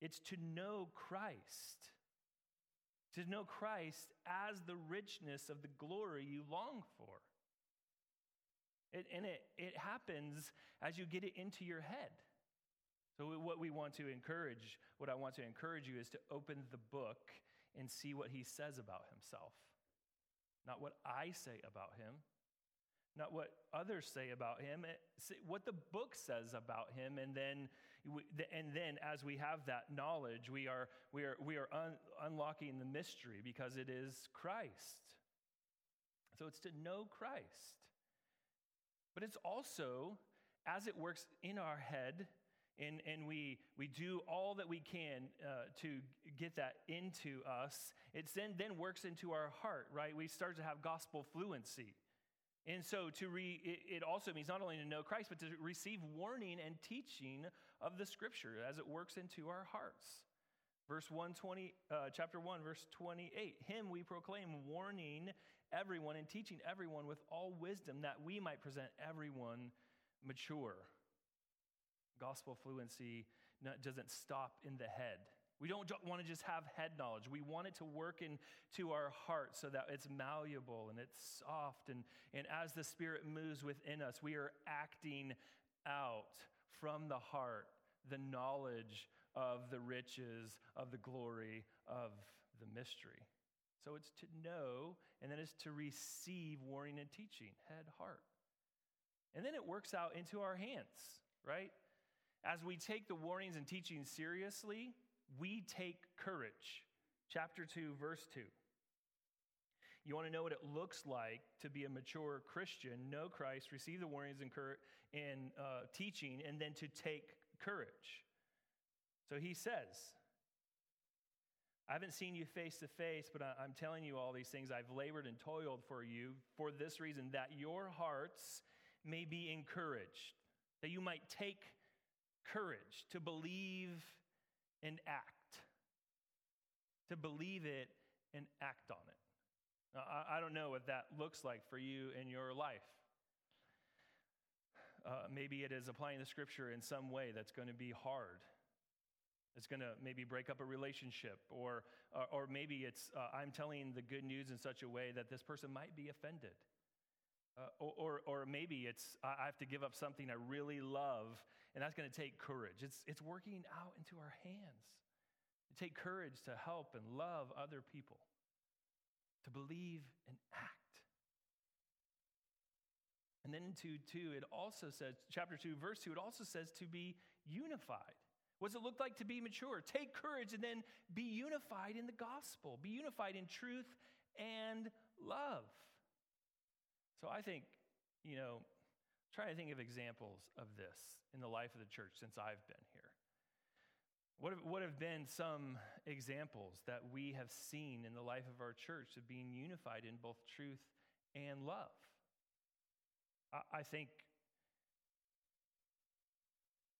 It's 0.00 0.20
to 0.30 0.36
know 0.54 0.88
Christ, 0.94 1.90
to 3.14 3.28
know 3.28 3.44
Christ 3.44 4.12
as 4.26 4.60
the 4.60 4.76
richness 4.76 5.48
of 5.48 5.62
the 5.62 5.68
glory 5.78 6.24
you 6.24 6.42
long 6.50 6.82
for. 6.98 7.14
It, 8.92 9.06
and 9.14 9.24
it, 9.24 9.42
it 9.58 9.76
happens 9.76 10.52
as 10.80 10.98
you 10.98 11.06
get 11.06 11.24
it 11.24 11.32
into 11.34 11.64
your 11.64 11.80
head. 11.80 12.12
So, 13.16 13.24
what 13.24 13.58
we 13.58 13.70
want 13.70 13.94
to 13.94 14.08
encourage, 14.08 14.78
what 14.98 15.08
I 15.08 15.14
want 15.14 15.34
to 15.36 15.42
encourage 15.42 15.88
you 15.88 16.00
is 16.00 16.08
to 16.10 16.18
open 16.30 16.56
the 16.70 16.78
book 16.92 17.18
and 17.78 17.90
see 17.90 18.14
what 18.14 18.28
he 18.32 18.42
says 18.42 18.78
about 18.78 19.02
himself. 19.12 19.52
Not 20.66 20.80
what 20.80 20.94
I 21.04 21.32
say 21.32 21.60
about 21.66 21.92
him, 21.98 22.14
not 23.16 23.32
what 23.32 23.50
others 23.72 24.10
say 24.12 24.30
about 24.30 24.60
him, 24.60 24.84
eh, 24.84 25.34
what 25.46 25.64
the 25.64 25.74
book 25.92 26.14
says 26.14 26.54
about 26.54 26.92
him. 26.96 27.18
And 27.18 27.34
then, 27.34 27.68
and 28.52 28.74
then 28.74 28.98
as 29.02 29.22
we 29.22 29.36
have 29.36 29.60
that 29.66 29.84
knowledge, 29.94 30.50
we 30.50 30.66
are, 30.66 30.88
we 31.12 31.22
are, 31.22 31.36
we 31.44 31.56
are 31.56 31.68
un, 31.72 31.92
unlocking 32.24 32.78
the 32.78 32.84
mystery 32.84 33.40
because 33.44 33.76
it 33.76 33.88
is 33.88 34.28
Christ. 34.32 34.98
So 36.38 36.46
it's 36.46 36.60
to 36.60 36.70
know 36.82 37.06
Christ. 37.08 37.78
But 39.14 39.22
it's 39.22 39.36
also, 39.44 40.18
as 40.66 40.88
it 40.88 40.96
works 40.96 41.26
in 41.42 41.58
our 41.58 41.76
head, 41.76 42.26
and, 42.78 43.00
and 43.10 43.26
we, 43.26 43.58
we 43.78 43.86
do 43.86 44.20
all 44.28 44.54
that 44.56 44.68
we 44.68 44.80
can 44.80 45.28
uh, 45.42 45.64
to 45.82 45.98
get 46.38 46.56
that 46.56 46.74
into 46.88 47.40
us, 47.48 47.92
it 48.12 48.28
then, 48.34 48.54
then 48.58 48.76
works 48.78 49.04
into 49.04 49.32
our 49.32 49.52
heart, 49.62 49.86
right? 49.92 50.14
We 50.14 50.28
start 50.28 50.56
to 50.56 50.62
have 50.62 50.82
gospel 50.82 51.26
fluency. 51.32 51.94
And 52.66 52.84
so 52.84 53.10
to 53.18 53.28
re, 53.28 53.60
it, 53.62 53.96
it 53.96 54.02
also 54.02 54.32
means 54.32 54.48
not 54.48 54.62
only 54.62 54.76
to 54.76 54.84
know 54.84 55.02
Christ, 55.02 55.28
but 55.28 55.38
to 55.40 55.46
receive 55.60 56.00
warning 56.16 56.58
and 56.64 56.76
teaching 56.88 57.44
of 57.80 57.98
the 57.98 58.06
scripture 58.06 58.56
as 58.68 58.78
it 58.78 58.88
works 58.88 59.16
into 59.16 59.48
our 59.48 59.66
hearts. 59.70 60.06
Verse 60.88 61.10
120, 61.10 61.74
uh, 61.90 61.94
chapter 62.12 62.40
1, 62.40 62.60
verse 62.62 62.86
28. 62.92 63.56
Him 63.66 63.88
we 63.90 64.02
proclaim, 64.02 64.66
warning 64.66 65.30
everyone 65.72 66.16
and 66.16 66.28
teaching 66.28 66.58
everyone 66.70 67.06
with 67.06 67.18
all 67.30 67.54
wisdom 67.58 68.02
that 68.02 68.16
we 68.24 68.38
might 68.38 68.60
present 68.60 68.88
everyone 69.08 69.70
mature. 70.26 70.76
Gospel 72.20 72.56
fluency 72.62 73.26
doesn't 73.82 74.10
stop 74.10 74.52
in 74.64 74.76
the 74.76 74.84
head. 74.84 75.18
We 75.60 75.68
don't 75.68 75.88
want 76.04 76.20
to 76.20 76.26
just 76.26 76.42
have 76.42 76.64
head 76.76 76.92
knowledge. 76.98 77.24
We 77.30 77.40
want 77.40 77.68
it 77.68 77.76
to 77.76 77.84
work 77.84 78.20
into 78.22 78.90
our 78.90 79.12
heart 79.26 79.56
so 79.56 79.68
that 79.68 79.86
it's 79.88 80.08
malleable 80.10 80.88
and 80.90 80.98
it's 80.98 81.42
soft. 81.46 81.88
And, 81.88 82.04
and 82.34 82.46
as 82.50 82.72
the 82.72 82.84
Spirit 82.84 83.22
moves 83.26 83.62
within 83.62 84.02
us, 84.02 84.20
we 84.22 84.34
are 84.34 84.52
acting 84.66 85.32
out 85.86 86.24
from 86.80 87.08
the 87.08 87.18
heart 87.18 87.66
the 88.10 88.18
knowledge 88.18 89.08
of 89.34 89.70
the 89.70 89.80
riches 89.80 90.58
of 90.76 90.90
the 90.90 90.98
glory 90.98 91.64
of 91.88 92.10
the 92.60 92.66
mystery. 92.78 93.22
So 93.84 93.94
it's 93.96 94.10
to 94.20 94.26
know, 94.42 94.96
and 95.22 95.30
then 95.30 95.38
it's 95.38 95.54
to 95.64 95.72
receive 95.72 96.58
warning 96.62 96.98
and 96.98 97.10
teaching, 97.10 97.52
head, 97.68 97.84
heart. 97.98 98.20
And 99.34 99.44
then 99.44 99.54
it 99.54 99.66
works 99.66 99.94
out 99.94 100.12
into 100.16 100.40
our 100.40 100.56
hands, 100.56 101.20
right? 101.46 101.70
As 102.44 102.62
we 102.62 102.76
take 102.76 103.08
the 103.08 103.14
warnings 103.14 103.56
and 103.56 103.66
teachings 103.66 104.10
seriously, 104.10 104.92
we 105.38 105.64
take 105.66 105.96
courage. 106.16 106.84
Chapter 107.30 107.64
2, 107.64 107.94
verse 107.98 108.26
2. 108.34 108.40
You 110.04 110.14
want 110.14 110.26
to 110.26 110.32
know 110.32 110.42
what 110.42 110.52
it 110.52 110.58
looks 110.74 111.04
like 111.06 111.40
to 111.62 111.70
be 111.70 111.84
a 111.84 111.88
mature 111.88 112.42
Christian, 112.46 113.08
know 113.10 113.28
Christ, 113.30 113.72
receive 113.72 114.00
the 114.00 114.06
warnings 114.06 114.42
and, 114.42 115.50
uh, 115.58 115.86
teaching, 115.94 116.42
and 116.46 116.60
then 116.60 116.74
to 116.74 116.88
take 116.88 117.36
courage. 117.58 118.22
So 119.30 119.36
he 119.36 119.54
says, 119.54 120.12
I 121.88 121.94
haven't 121.94 122.12
seen 122.12 122.34
you 122.34 122.44
face 122.44 122.76
to 122.78 122.88
face, 122.88 123.30
but 123.32 123.40
I'm 123.58 123.72
telling 123.72 124.04
you 124.04 124.18
all 124.18 124.32
these 124.34 124.48
things. 124.48 124.70
I've 124.70 124.94
labored 124.94 125.26
and 125.26 125.38
toiled 125.40 125.82
for 125.88 126.02
you 126.02 126.32
for 126.58 126.70
this 126.70 127.00
reason, 127.00 127.30
that 127.32 127.52
your 127.56 127.88
hearts 127.88 128.62
may 129.02 129.24
be 129.24 129.50
encouraged, 129.50 130.34
that 130.82 130.90
you 130.90 131.00
might 131.00 131.22
take 131.30 131.72
courage 132.52 133.06
to 133.12 133.20
believe 133.20 134.04
and 134.82 135.00
act. 135.06 135.32
To 137.08 137.16
believe 137.16 137.64
it 137.64 137.88
and 138.34 138.46
act 138.60 138.90
on 138.90 139.04
it. 139.08 139.14
Now, 139.94 140.02
I, 140.10 140.38
I 140.38 140.40
don't 140.40 140.54
know 140.54 140.70
what 140.70 140.86
that 140.86 141.06
looks 141.18 141.44
like 141.44 141.60
for 141.70 141.78
you 141.78 142.08
in 142.20 142.28
your 142.28 142.52
life. 142.52 142.82
Uh, 145.06 145.28
maybe 145.32 145.58
it 145.58 145.70
is 145.70 145.88
applying 145.88 146.18
the 146.18 146.26
scripture 146.26 146.72
in 146.72 146.80
some 146.80 147.10
way 147.10 147.30
that's 147.34 147.52
going 147.52 147.68
to 147.68 147.74
be 147.74 147.92
hard. 148.02 148.40
It's 149.56 149.66
going 149.66 149.80
to 149.80 149.92
maybe 150.02 150.24
break 150.24 150.50
up 150.50 150.60
a 150.60 150.64
relationship, 150.64 151.38
or, 151.48 151.84
uh, 152.14 152.24
or 152.32 152.48
maybe 152.50 152.86
it's 152.88 153.10
uh, 153.16 153.36
I'm 153.36 153.52
telling 153.52 153.92
the 153.94 154.02
good 154.02 154.24
news 154.24 154.50
in 154.50 154.58
such 154.58 154.82
a 154.82 154.88
way 154.88 155.12
that 155.14 155.30
this 155.30 155.42
person 155.42 155.72
might 155.72 155.94
be 155.94 156.08
offended. 156.08 156.56
Uh, 157.56 157.60
or, 157.78 157.92
or, 157.96 158.20
or, 158.26 158.46
maybe 158.46 158.86
it's 158.88 159.16
I 159.22 159.46
have 159.46 159.56
to 159.58 159.64
give 159.64 159.84
up 159.84 159.94
something 159.94 160.28
I 160.28 160.34
really 160.48 160.80
love, 160.80 161.38
and 161.74 161.82
that's 161.82 161.94
going 161.94 162.08
to 162.08 162.14
take 162.14 162.38
courage. 162.38 162.82
It's, 162.82 163.02
it's 163.06 163.20
working 163.20 163.64
out 163.74 163.92
into 163.98 164.16
our 164.22 164.34
hands. 164.44 164.86
To 165.68 165.74
take 165.74 165.94
courage 165.94 166.42
to 166.44 166.52
help 166.64 166.94
and 166.94 167.18
love 167.18 167.50
other 167.58 167.82
people, 167.82 168.18
to 169.44 169.50
believe 169.50 170.02
and 170.28 170.36
act. 170.54 170.84
And 173.44 173.52
then 173.52 173.62
in 173.66 173.72
2 173.74 173.98
2, 174.12 174.18
it 174.36 174.44
also 174.52 174.86
says, 174.90 175.16
chapter 175.30 175.58
2, 175.60 175.74
verse 175.80 175.98
2, 175.98 176.12
it 176.12 176.18
also 176.18 176.44
says 176.44 176.70
to 176.78 176.86
be 176.86 177.16
unified. 177.44 178.16
What 178.58 178.72
does 178.72 178.80
it 178.80 178.84
look 178.84 179.00
like 179.00 179.16
to 179.18 179.24
be 179.24 179.40
mature? 179.40 179.82
Take 179.84 180.14
courage 180.14 180.54
and 180.54 180.62
then 180.62 180.82
be 181.12 181.22
unified 181.22 181.96
in 181.98 182.06
the 182.06 182.12
gospel, 182.12 182.78
be 182.82 182.90
unified 182.90 183.34
in 183.36 183.46
truth 183.46 183.84
and 184.38 184.90
love. 185.20 185.64
So 187.20 187.28
I 187.28 187.42
think, 187.42 187.64
you 188.22 188.36
know, 188.36 188.62
try 189.34 189.50
to 189.50 189.54
think 189.54 189.72
of 189.72 189.80
examples 189.80 190.38
of 190.56 190.66
this 190.76 191.18
in 191.34 191.40
the 191.40 191.48
life 191.48 191.74
of 191.74 191.80
the 191.80 191.90
church 191.90 192.12
since 192.20 192.38
I've 192.38 192.62
been 192.68 192.86
here. 192.92 193.10
What 194.38 194.52
have, 194.52 194.62
what 194.64 194.82
have 194.82 194.98
been 194.98 195.26
some 195.26 195.78
examples 196.06 196.74
that 196.86 197.00
we 197.12 197.34
have 197.36 197.50
seen 197.50 198.04
in 198.06 198.14
the 198.14 198.22
life 198.22 198.44
of 198.52 198.60
our 198.60 198.72
church 198.72 199.16
of 199.16 199.28
being 199.28 199.50
unified 199.52 200.02
in 200.08 200.16
both 200.22 200.36
truth 200.46 200.82
and 201.34 201.66
love? 201.66 201.90
I, 203.52 203.78
I 203.78 203.82
think 203.82 204.08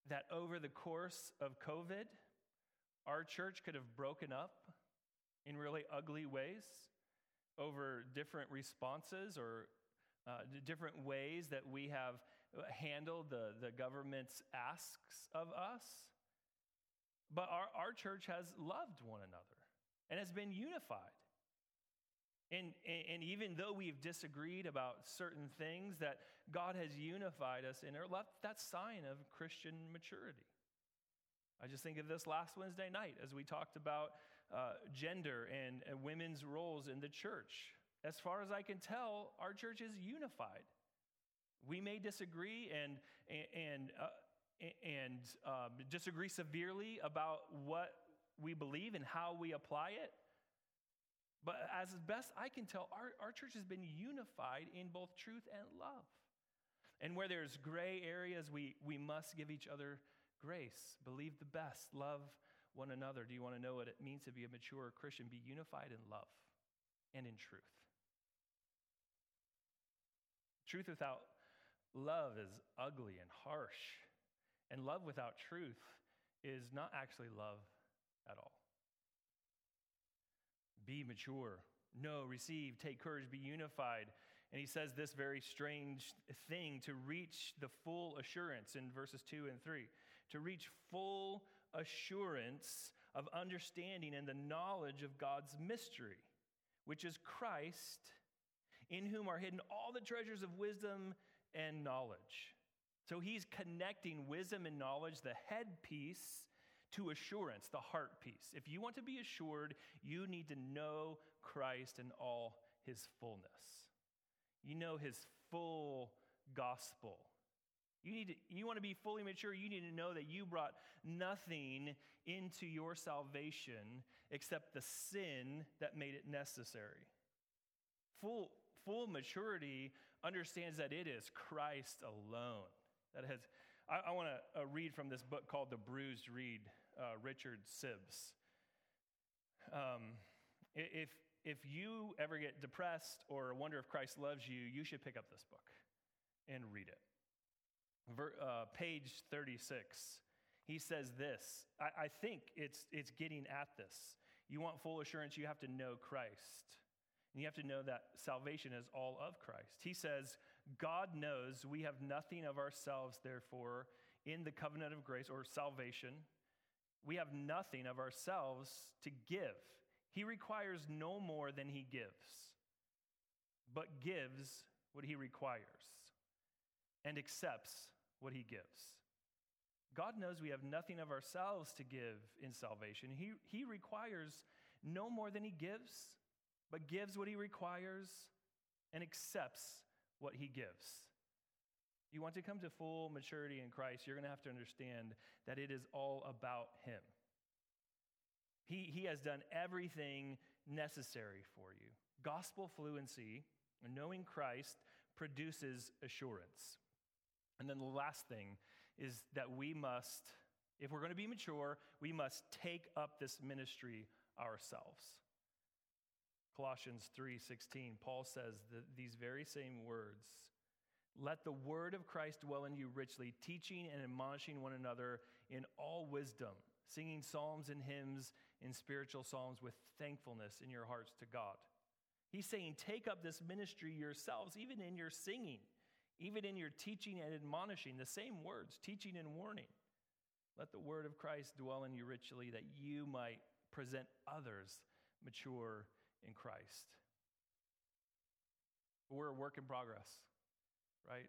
that 0.09 0.25
over 0.33 0.59
the 0.59 0.69
course 0.69 1.33
of 1.41 1.57
COVID, 1.61 2.07
our 3.07 3.23
church 3.25 3.63
could 3.65 3.75
have 3.75 3.97
broken 3.97 4.33
up 4.33 4.57
in 5.47 5.57
really 5.57 5.83
ugly 5.93 6.27
ways 6.27 6.65
over 7.59 8.07
different 8.15 8.51
responses 8.51 9.39
or 9.39 9.69
uh, 10.27 10.45
different 10.65 11.05
ways 11.05 11.49
that 11.51 11.63
we 11.71 11.89
have 11.89 12.15
handled 12.71 13.27
the, 13.31 13.53
the 13.61 13.71
government's 13.71 14.43
asks 14.55 15.29
of 15.35 15.49
us. 15.49 15.83
But 17.35 17.49
our, 17.51 17.69
our 17.77 17.93
church 17.93 18.27
has 18.27 18.47
loved 18.59 19.01
one 19.05 19.21
another 19.21 19.59
and 20.11 20.19
has 20.21 20.31
been 20.31 20.53
unified. 20.53 21.15
And, 22.53 22.73
and 22.87 23.23
even 23.25 23.57
though 23.57 23.73
we've 23.73 24.01
disagreed 24.01 24.67
about 24.67 24.97
certain 25.03 25.49
things, 25.59 25.97
that 25.99 26.19
God 26.53 26.77
has 26.77 26.97
unified 26.97 27.65
us 27.65 27.83
in 27.87 27.97
our 27.97 28.07
love, 28.07 28.27
that's 28.43 28.63
sign 28.63 29.03
of 29.11 29.19
Christian 29.37 29.75
maturity. 29.93 30.47
I 31.63 31.67
just 31.67 31.83
think 31.83 31.99
of 31.99 32.07
this 32.07 32.27
last 32.27 32.57
Wednesday 32.57 32.91
night 32.93 33.17
as 33.25 33.33
we 33.35 33.43
talked 33.43 33.77
about 33.77 34.11
uh, 34.55 34.73
gender 34.93 35.49
and, 35.51 35.83
and 35.89 36.03
women's 36.03 36.45
roles 36.45 36.87
in 36.87 37.01
the 37.01 37.09
church 37.09 37.75
as 38.05 38.17
far 38.21 38.43
as 38.43 38.51
I 38.51 38.63
can 38.63 38.79
tell, 38.79 39.33
our 39.41 39.53
church 39.53 39.81
is 39.81 39.93
unified. 40.01 40.65
We 41.67 41.81
may 41.81 41.99
disagree 41.99 42.71
and, 42.71 42.99
and, 43.55 43.91
uh, 44.01 44.67
and 44.85 45.21
um, 45.47 45.73
disagree 45.91 46.29
severely 46.29 47.01
about 47.03 47.41
what 47.65 47.93
we 48.41 48.53
believe 48.53 48.95
and 48.95 49.05
how 49.05 49.37
we 49.39 49.53
apply 49.53 49.91
it. 49.91 50.13
But 51.45 51.57
as 51.81 51.89
best 52.07 52.33
I 52.37 52.49
can 52.49 52.67
tell, 52.67 52.89
our, 52.93 53.13
our 53.21 53.33
church 53.33 53.55
has 53.55 53.65
been 53.65 53.83
unified 53.83 54.67
in 54.79 54.89
both 54.89 55.17
truth 55.17 55.45
and 55.53 55.67
love. 55.79 56.05
And 57.01 57.17
where 57.17 57.29
there's 57.29 57.57
gray 57.59 58.03
areas, 58.07 58.51
we, 58.51 58.77
we 58.85 58.97
must 58.97 59.37
give 59.37 59.51
each 59.51 59.69
other 59.71 59.99
grace, 60.45 60.97
believe 61.05 61.39
the 61.39 61.45
best, 61.45 61.89
love 61.95 62.21
one 62.75 62.91
another. 62.91 63.25
Do 63.29 63.35
you 63.35 63.43
want 63.43 63.57
to 63.57 63.63
know 63.63 63.77
what 63.77 63.89
it 63.89 63.97
means 64.03 64.23
to 64.25 64.33
be 64.33 64.45
a 64.45 64.49
mature 64.49 64.93
Christian? 64.95 65.27
Be 65.31 65.41
unified 65.45 65.89
in 65.89 66.11
love 66.11 66.29
and 67.15 67.27
in 67.27 67.35
truth. 67.37 67.84
Truth 70.75 70.89
without 70.89 71.21
love 71.95 72.33
is 72.37 72.51
ugly 72.81 73.13
and 73.21 73.31
harsh. 73.45 73.95
And 74.73 74.85
love 74.85 75.03
without 75.07 75.35
truth 75.39 75.79
is 76.43 76.65
not 76.75 76.91
actually 76.93 77.29
love 77.29 77.61
at 78.29 78.39
all. 78.39 78.51
Be 80.85 81.05
mature. 81.07 81.61
Know, 82.03 82.25
receive, 82.29 82.81
take 82.83 83.01
courage, 83.01 83.31
be 83.31 83.39
unified. 83.39 84.07
And 84.51 84.61
he 84.61 84.67
says 84.67 84.95
this 84.97 85.13
very 85.13 85.41
strange 85.41 86.13
thing 86.49 86.81
to 86.87 86.95
reach 87.07 87.55
the 87.61 87.71
full 87.85 88.17
assurance 88.19 88.75
in 88.75 88.91
verses 88.93 89.23
2 89.31 89.47
and 89.49 89.63
3. 89.63 89.83
To 90.33 90.41
reach 90.41 90.71
full 90.91 91.45
assurance 91.73 92.91
of 93.15 93.29
understanding 93.33 94.13
and 94.13 94.27
the 94.27 94.35
knowledge 94.35 95.05
of 95.05 95.19
God's 95.19 95.55
mystery, 95.65 96.19
which 96.85 97.05
is 97.05 97.17
Christ 97.23 98.01
in 98.91 99.07
whom 99.07 99.29
are 99.29 99.39
hidden 99.39 99.61
all 99.71 99.93
the 99.93 100.01
treasures 100.01 100.43
of 100.43 100.59
wisdom 100.59 101.15
and 101.55 101.85
knowledge. 101.85 102.55
So 103.09 103.21
he's 103.21 103.47
connecting 103.51 104.27
wisdom 104.29 104.67
and 104.67 104.79
knowledge, 104.79 105.21
the 105.23 105.35
headpiece, 105.49 106.47
to 106.93 107.11
assurance, 107.11 107.69
the 107.71 107.79
heart 107.79 108.21
piece. 108.23 108.53
If 108.55 108.69
you 108.69 108.81
want 108.81 108.97
to 108.97 109.03
be 109.03 109.19
assured, 109.19 109.75
you 110.03 110.27
need 110.27 110.49
to 110.49 110.57
know 110.57 111.19
Christ 111.43 111.99
in 111.99 112.13
all 112.21 112.57
his 112.87 113.09
fullness. 113.21 113.89
You 114.63 114.77
know 114.77 114.97
his 114.97 115.27
full 115.51 116.13
gospel. 116.55 117.19
You, 118.05 118.15
need 118.15 118.29
to, 118.29 118.35
you 118.49 118.67
want 118.67 118.77
to 118.77 118.83
be 118.83 118.95
fully 118.95 119.23
mature, 119.23 119.53
you 119.53 119.69
need 119.69 119.89
to 119.89 119.95
know 119.95 120.15
that 120.15 120.29
you 120.29 120.47
brought 120.47 120.73
nothing 121.05 121.97
into 122.27 122.67
your 122.67 122.95
salvation 122.95 124.03
except 124.31 124.73
the 124.73 124.83
sin 124.83 125.65
that 125.81 125.97
made 125.97 126.15
it 126.15 126.25
necessary. 126.31 127.09
Full, 128.21 128.51
full 128.85 129.07
maturity 129.07 129.93
understands 130.25 130.79
that 130.79 130.93
it 130.93 131.07
is 131.07 131.31
Christ 131.35 132.03
alone. 132.03 132.71
That 133.15 133.25
has, 133.25 133.41
I, 133.89 134.11
I 134.11 134.13
want 134.13 134.29
to 134.29 134.61
uh, 134.61 134.67
read 134.67 134.95
from 134.95 135.09
this 135.09 135.23
book 135.23 135.47
called 135.49 135.71
The 135.71 135.77
Bruised 135.77 136.29
Reed, 136.29 136.61
uh, 136.99 137.17
Richard 137.23 137.61
Sibbes. 137.65 138.33
Um, 139.73 140.03
if, 140.75 141.09
if 141.45 141.59
you 141.65 142.15
ever 142.19 142.39
get 142.39 142.61
depressed 142.61 143.23
or 143.29 143.55
wonder 143.55 143.79
if 143.79 143.89
Christ 143.89 144.19
loves 144.19 144.49
you, 144.49 144.61
you 144.61 144.85
should 144.85 145.05
pick 145.05 145.17
up 145.17 145.25
this 145.31 145.45
book 145.51 145.71
and 146.49 146.65
read 146.73 146.89
it. 146.89 146.99
Ver, 148.15 148.33
uh, 148.43 148.65
page 148.77 149.23
36, 149.31 150.19
he 150.67 150.79
says 150.79 151.13
this. 151.19 151.67
I, 151.81 152.05
I 152.05 152.09
think 152.09 152.43
it's, 152.57 152.85
it's 152.93 153.11
getting 153.19 153.47
at 153.49 153.69
this. 153.77 154.17
You 154.49 154.61
want 154.61 154.81
full 154.83 155.01
assurance, 155.01 155.37
you 155.39 155.47
have 155.47 155.59
to 155.61 155.69
know 155.71 155.95
Christ. 156.01 156.77
And 157.35 157.41
you 157.43 157.47
have 157.47 157.55
to 157.55 157.67
know 157.67 157.83
that 157.83 158.03
salvation 158.17 158.73
is 158.73 158.87
all 158.95 159.19
of 159.21 159.41
Christ. 159.41 159.75
He 159.81 159.93
says, 159.93 160.39
God 160.79 161.09
knows 161.17 161.67
we 161.69 161.83
have 161.83 162.01
nothing 162.01 162.45
of 162.45 162.59
ourselves, 162.59 163.19
therefore, 163.25 163.87
in 164.25 164.45
the 164.45 164.53
covenant 164.53 164.93
of 164.93 165.05
grace 165.05 165.29
or 165.29 165.45
salvation. 165.45 166.15
We 167.05 167.17
have 167.17 167.35
nothing 167.35 167.87
of 167.87 167.99
ourselves 167.99 168.71
to 169.03 169.11
give. 169.29 169.59
He 170.13 170.23
requires 170.23 170.87
no 170.89 171.19
more 171.19 171.51
than 171.51 171.69
he 171.69 171.85
gives, 171.91 172.53
but 173.75 174.01
gives 174.03 174.65
what 174.93 175.05
he 175.05 175.17
requires 175.17 175.61
and 177.05 177.19
accepts 177.19 177.89
what 178.21 178.33
he 178.33 178.47
gives. 178.49 178.95
God 179.97 180.15
knows 180.19 180.41
we 180.41 180.51
have 180.51 180.63
nothing 180.63 181.01
of 181.01 181.11
ourselves 181.11 181.73
to 181.75 181.85
give 181.85 182.23
in 182.43 182.53
salvation. 182.53 183.11
He, 183.13 183.33
he 183.51 183.65
requires 183.65 184.35
no 184.85 185.11
more 185.11 185.31
than 185.31 185.45
he 185.45 185.51
gives, 185.51 185.93
but 186.71 186.89
gives 186.89 187.17
what 187.17 187.29
he 187.29 187.37
requires 187.37 188.09
and 188.93 189.03
accepts 189.03 189.63
what 190.21 190.35
he 190.35 190.49
gives. 190.49 191.05
You 192.13 192.23
want 192.23 192.35
to 192.35 192.43
come 192.43 192.61
to 192.61 192.71
full 192.71 193.11
maturity 193.11 193.61
in 193.61 193.71
Christ, 193.71 194.07
you're 194.07 194.15
going 194.15 194.25
to 194.25 194.31
have 194.31 194.43
to 194.43 194.51
understand 194.51 195.15
that 195.47 195.59
it 195.59 195.71
is 195.71 195.85
all 195.93 196.25
about 196.29 196.69
him. 196.85 197.01
He, 198.67 198.91
he 198.95 199.05
has 199.07 199.21
done 199.21 199.43
everything 199.53 200.39
necessary 200.71 201.43
for 201.57 201.73
you. 201.73 201.89
Gospel 202.23 202.71
fluency, 202.77 203.45
knowing 203.95 204.25
Christ, 204.25 204.77
produces 205.17 205.93
assurance. 206.03 206.79
And 207.59 207.69
then 207.69 207.79
the 207.79 207.85
last 207.85 208.29
thing 208.29 208.57
is 208.99 209.25
that 209.35 209.51
we 209.55 209.75
must, 209.75 210.33
if 210.81 210.91
we're 210.91 211.01
going 211.01 211.11
to 211.11 211.17
be 211.17 211.27
mature, 211.27 211.79
we 212.01 212.13
must 212.13 212.45
take 212.63 212.85
up 212.97 213.19
this 213.21 213.39
ministry 213.43 214.07
ourselves. 214.41 215.03
Colossians 216.57 217.11
3:16 217.19 217.99
Paul 218.01 218.25
says 218.25 218.55
these 218.97 219.15
very 219.15 219.45
same 219.45 219.85
words 219.85 220.39
let 221.17 221.45
the 221.45 221.53
word 221.53 221.95
of 221.95 222.07
Christ 222.07 222.41
dwell 222.41 222.65
in 222.65 222.77
you 222.77 222.91
richly 222.93 223.35
teaching 223.41 223.89
and 223.93 224.03
admonishing 224.03 224.63
one 224.63 224.73
another 224.73 225.21
in 225.49 225.65
all 225.77 226.09
wisdom 226.11 226.55
singing 226.89 227.23
psalms 227.23 227.69
and 227.69 227.83
hymns 227.83 228.33
and 228.63 228.75
spiritual 228.75 229.25
songs 229.25 229.63
with 229.63 229.75
thankfulness 229.99 230.61
in 230.63 230.71
your 230.71 230.85
hearts 230.85 231.13
to 231.19 231.27
God. 231.33 231.57
He's 232.31 232.47
saying, 232.47 232.77
take 232.77 233.07
up 233.09 233.23
this 233.23 233.41
ministry 233.47 233.93
yourselves, 233.93 234.57
even 234.57 234.81
in 234.81 234.97
your 234.97 235.11
singing, 235.11 235.61
even 236.19 236.45
in 236.45 236.57
your 236.57 236.71
teaching 236.79 237.21
and 237.25 237.35
admonishing, 237.35 237.97
the 237.97 238.07
same 238.07 238.43
words, 238.43 238.79
teaching 238.85 239.17
and 239.19 239.35
warning. 239.35 239.71
Let 240.59 240.73
the 240.73 240.81
word 240.81 241.07
of 241.07 241.19
Christ 241.19 241.57
dwell 241.57 241.85
in 241.85 241.95
you 241.95 242.05
richly, 242.05 242.51
that 242.51 242.65
you 242.79 243.07
might 243.07 243.39
present 243.73 244.07
others 244.27 244.79
mature 245.25 245.87
in 246.27 246.33
Christ. 246.35 246.97
We're 249.11 249.29
a 249.29 249.33
work 249.33 249.59
in 249.59 249.65
progress, 249.65 250.09
right? 251.09 251.29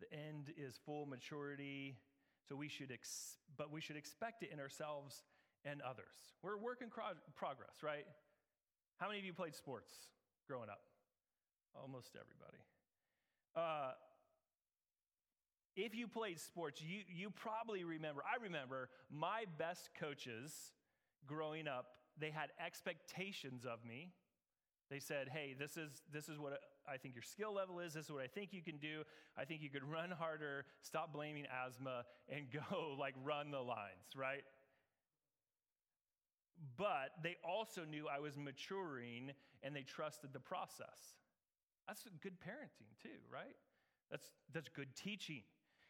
The 0.00 0.12
end 0.12 0.52
is 0.56 0.78
full 0.84 1.06
maturity 1.06 1.96
so 2.48 2.56
we 2.56 2.68
should, 2.68 2.90
ex- 2.92 3.36
but 3.56 3.72
we 3.72 3.80
should 3.80 3.96
expect 3.96 4.42
it 4.42 4.50
in 4.52 4.60
ourselves 4.60 5.22
and 5.64 5.80
others. 5.80 6.14
We're 6.42 6.54
a 6.54 6.58
work 6.58 6.82
in 6.82 6.90
cro- 6.90 7.16
progress, 7.34 7.82
right? 7.82 8.04
How 8.98 9.08
many 9.08 9.18
of 9.18 9.24
you 9.24 9.32
played 9.32 9.54
sports 9.54 9.92
growing 10.46 10.68
up? 10.68 10.80
Almost 11.74 12.10
everybody. 12.14 12.58
Uh, 13.56 13.92
if 15.76 15.94
you 15.94 16.06
played 16.06 16.38
sports, 16.38 16.80
you, 16.82 17.00
you 17.08 17.30
probably 17.30 17.82
remember, 17.84 18.22
I 18.22 18.42
remember 18.42 18.90
my 19.10 19.44
best 19.58 19.90
coaches 19.98 20.52
growing 21.26 21.66
up, 21.66 21.86
they 22.18 22.30
had 22.30 22.50
expectations 22.64 23.64
of 23.64 23.84
me. 23.84 24.12
They 24.90 25.00
said, 25.00 25.28
hey, 25.32 25.54
this 25.58 25.76
is, 25.76 26.02
this 26.12 26.28
is 26.28 26.38
what 26.38 26.60
I 26.86 26.98
think 26.98 27.14
your 27.14 27.22
skill 27.22 27.54
level 27.54 27.80
is. 27.80 27.94
This 27.94 28.06
is 28.06 28.12
what 28.12 28.22
I 28.22 28.26
think 28.26 28.52
you 28.52 28.62
can 28.62 28.76
do. 28.76 29.02
I 29.36 29.44
think 29.44 29.62
you 29.62 29.70
could 29.70 29.84
run 29.84 30.10
harder, 30.10 30.66
stop 30.82 31.12
blaming 31.12 31.46
asthma, 31.46 32.04
and 32.28 32.46
go 32.70 32.96
like 32.98 33.14
run 33.24 33.50
the 33.50 33.60
lines, 33.60 34.14
right? 34.14 34.44
But 36.76 37.10
they 37.22 37.36
also 37.42 37.84
knew 37.84 38.06
I 38.08 38.20
was 38.20 38.36
maturing 38.36 39.32
and 39.62 39.74
they 39.74 39.82
trusted 39.82 40.32
the 40.32 40.40
process. 40.40 41.16
That's 41.88 42.04
good 42.22 42.38
parenting, 42.40 42.92
too, 43.02 43.20
right? 43.32 43.56
That's, 44.10 44.26
that's 44.52 44.68
good 44.68 44.94
teaching. 44.94 45.42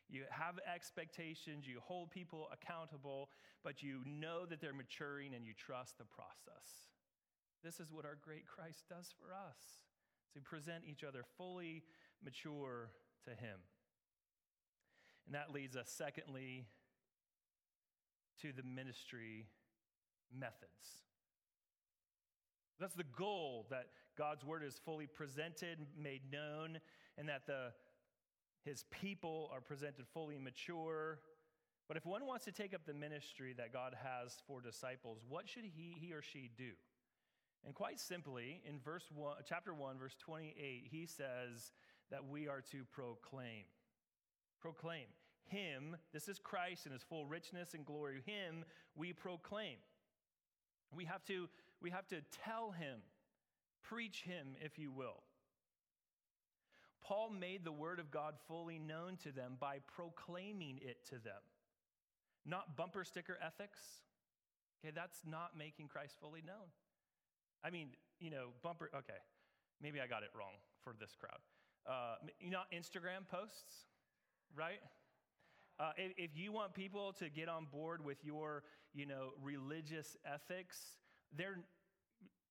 You 0.09 0.23
have 0.31 0.59
expectations, 0.73 1.67
you 1.67 1.81
hold 1.83 2.11
people 2.11 2.49
accountable, 2.53 3.31
but 3.63 3.83
you 3.83 4.01
know 4.07 4.47
that 4.47 4.61
they're 4.61 4.75
maturing 4.75 5.35
and 5.35 5.47
you 5.47 5.55
trust 5.55 5.99
the 5.99 6.05
process. 6.05 6.89
This 7.63 7.81
is 7.81 7.91
what 7.91 8.05
our 8.05 8.19
great 8.23 8.47
Christ 8.47 8.85
does 8.89 9.15
for 9.19 9.33
us 9.33 9.83
to 10.35 10.41
present 10.41 10.85
each 10.87 11.03
other 11.03 11.25
fully 11.39 11.83
mature 12.23 12.91
to 13.25 13.31
Him. 13.31 13.59
And 15.27 15.35
that 15.35 15.53
leads 15.53 15.77
us, 15.77 15.89
secondly, 15.89 16.67
to 18.43 18.53
the 18.53 18.63
ministry 18.63 19.47
methods. 20.39 21.05
That's 22.79 22.95
the 22.95 23.05
goal 23.17 23.67
that 23.71 23.87
God's 24.19 24.45
word 24.45 24.63
is 24.65 24.81
fully 24.85 25.07
presented, 25.07 25.79
made 25.97 26.23
known, 26.31 26.79
and 27.17 27.29
that 27.29 27.47
the, 27.47 27.73
his 28.65 28.85
people 28.91 29.51
are 29.53 29.61
presented 29.61 30.07
fully 30.13 30.39
mature. 30.39 31.19
But 31.87 31.97
if 31.97 32.07
one 32.07 32.27
wants 32.27 32.47
to 32.47 32.53
take 32.53 32.75
up 32.75 32.87
the 32.87 32.95
ministry 32.95 33.55
that 33.59 33.73
God 33.73 33.95
has 34.03 34.37
for 34.47 34.61
disciples, 34.61 35.21
what 35.29 35.49
should 35.49 35.65
he, 35.65 35.95
he 36.01 36.13
or 36.13 36.23
she 36.23 36.51
do? 36.57 36.73
And 37.67 37.75
quite 37.75 38.01
simply, 38.01 38.63
in 38.69 38.79
verse 38.79 39.05
one, 39.15 39.37
chapter 39.47 39.75
1, 39.75 39.99
verse 39.99 40.17
28, 40.19 40.89
he 40.91 41.07
says 41.07 41.73
that 42.11 42.27
we 42.27 42.49
are 42.49 42.63
to 42.73 42.85
proclaim. 42.91 43.65
Proclaim. 44.61 45.07
Him, 45.47 45.97
this 46.13 46.29
is 46.29 46.39
Christ 46.39 46.87
in 46.87 46.93
his 46.93 47.03
full 47.03 47.27
richness 47.27 47.75
and 47.75 47.85
glory. 47.85 48.23
Him 48.25 48.65
we 48.95 49.13
proclaim. 49.13 49.77
We 50.95 51.05
have 51.05 51.25
to, 51.25 51.49
we 51.83 51.91
have 51.91 52.07
to 52.09 52.23
tell 52.45 52.71
him, 52.71 53.01
preach 53.83 54.23
him, 54.23 54.57
if 54.61 54.79
you 54.79 54.91
will. 54.91 55.23
Paul 57.05 57.31
made 57.31 57.65
the 57.65 57.73
word 57.73 58.01
of 58.01 58.11
God 58.11 58.35
fully 58.49 58.79
known 58.79 59.17
to 59.25 59.33
them 59.33 59.57
by 59.61 59.79
proclaiming 59.95 60.79
it 60.83 61.05
to 61.11 61.17
them. 61.17 61.43
Not 62.47 62.77
bumper 62.77 63.05
sticker 63.05 63.39
ethics. 63.45 63.81
Okay, 64.85 64.93
that's 64.95 65.21
not 65.27 65.51
making 65.57 65.89
Christ 65.89 66.17
fully 66.21 66.43
known. 66.47 66.73
I 67.63 67.71
mean, 67.71 67.89
you 68.21 68.31
know, 68.31 68.49
bumper, 68.63 68.91
okay, 68.95 69.21
maybe 69.83 70.01
I 70.01 70.07
got 70.07 70.23
it 70.23 70.31
wrong 70.37 70.55
for 70.83 70.95
this 70.99 71.17
crowd. 71.19 71.41
Uh, 71.87 72.17
know, 72.51 72.61
Instagram 72.73 73.27
posts, 73.31 73.87
right? 74.57 74.81
Uh, 75.79 75.91
if, 75.97 76.13
if, 76.17 76.31
you 76.37 76.53
want 76.53 76.73
people 76.73 77.13
to 77.13 77.29
get 77.29 77.49
on 77.49 77.67
board 77.71 78.05
with 78.05 78.25
your, 78.25 78.63
you 78.95 79.07
know, 79.07 79.31
religious 79.43 80.17
ethics, 80.25 80.79
their 81.37 81.59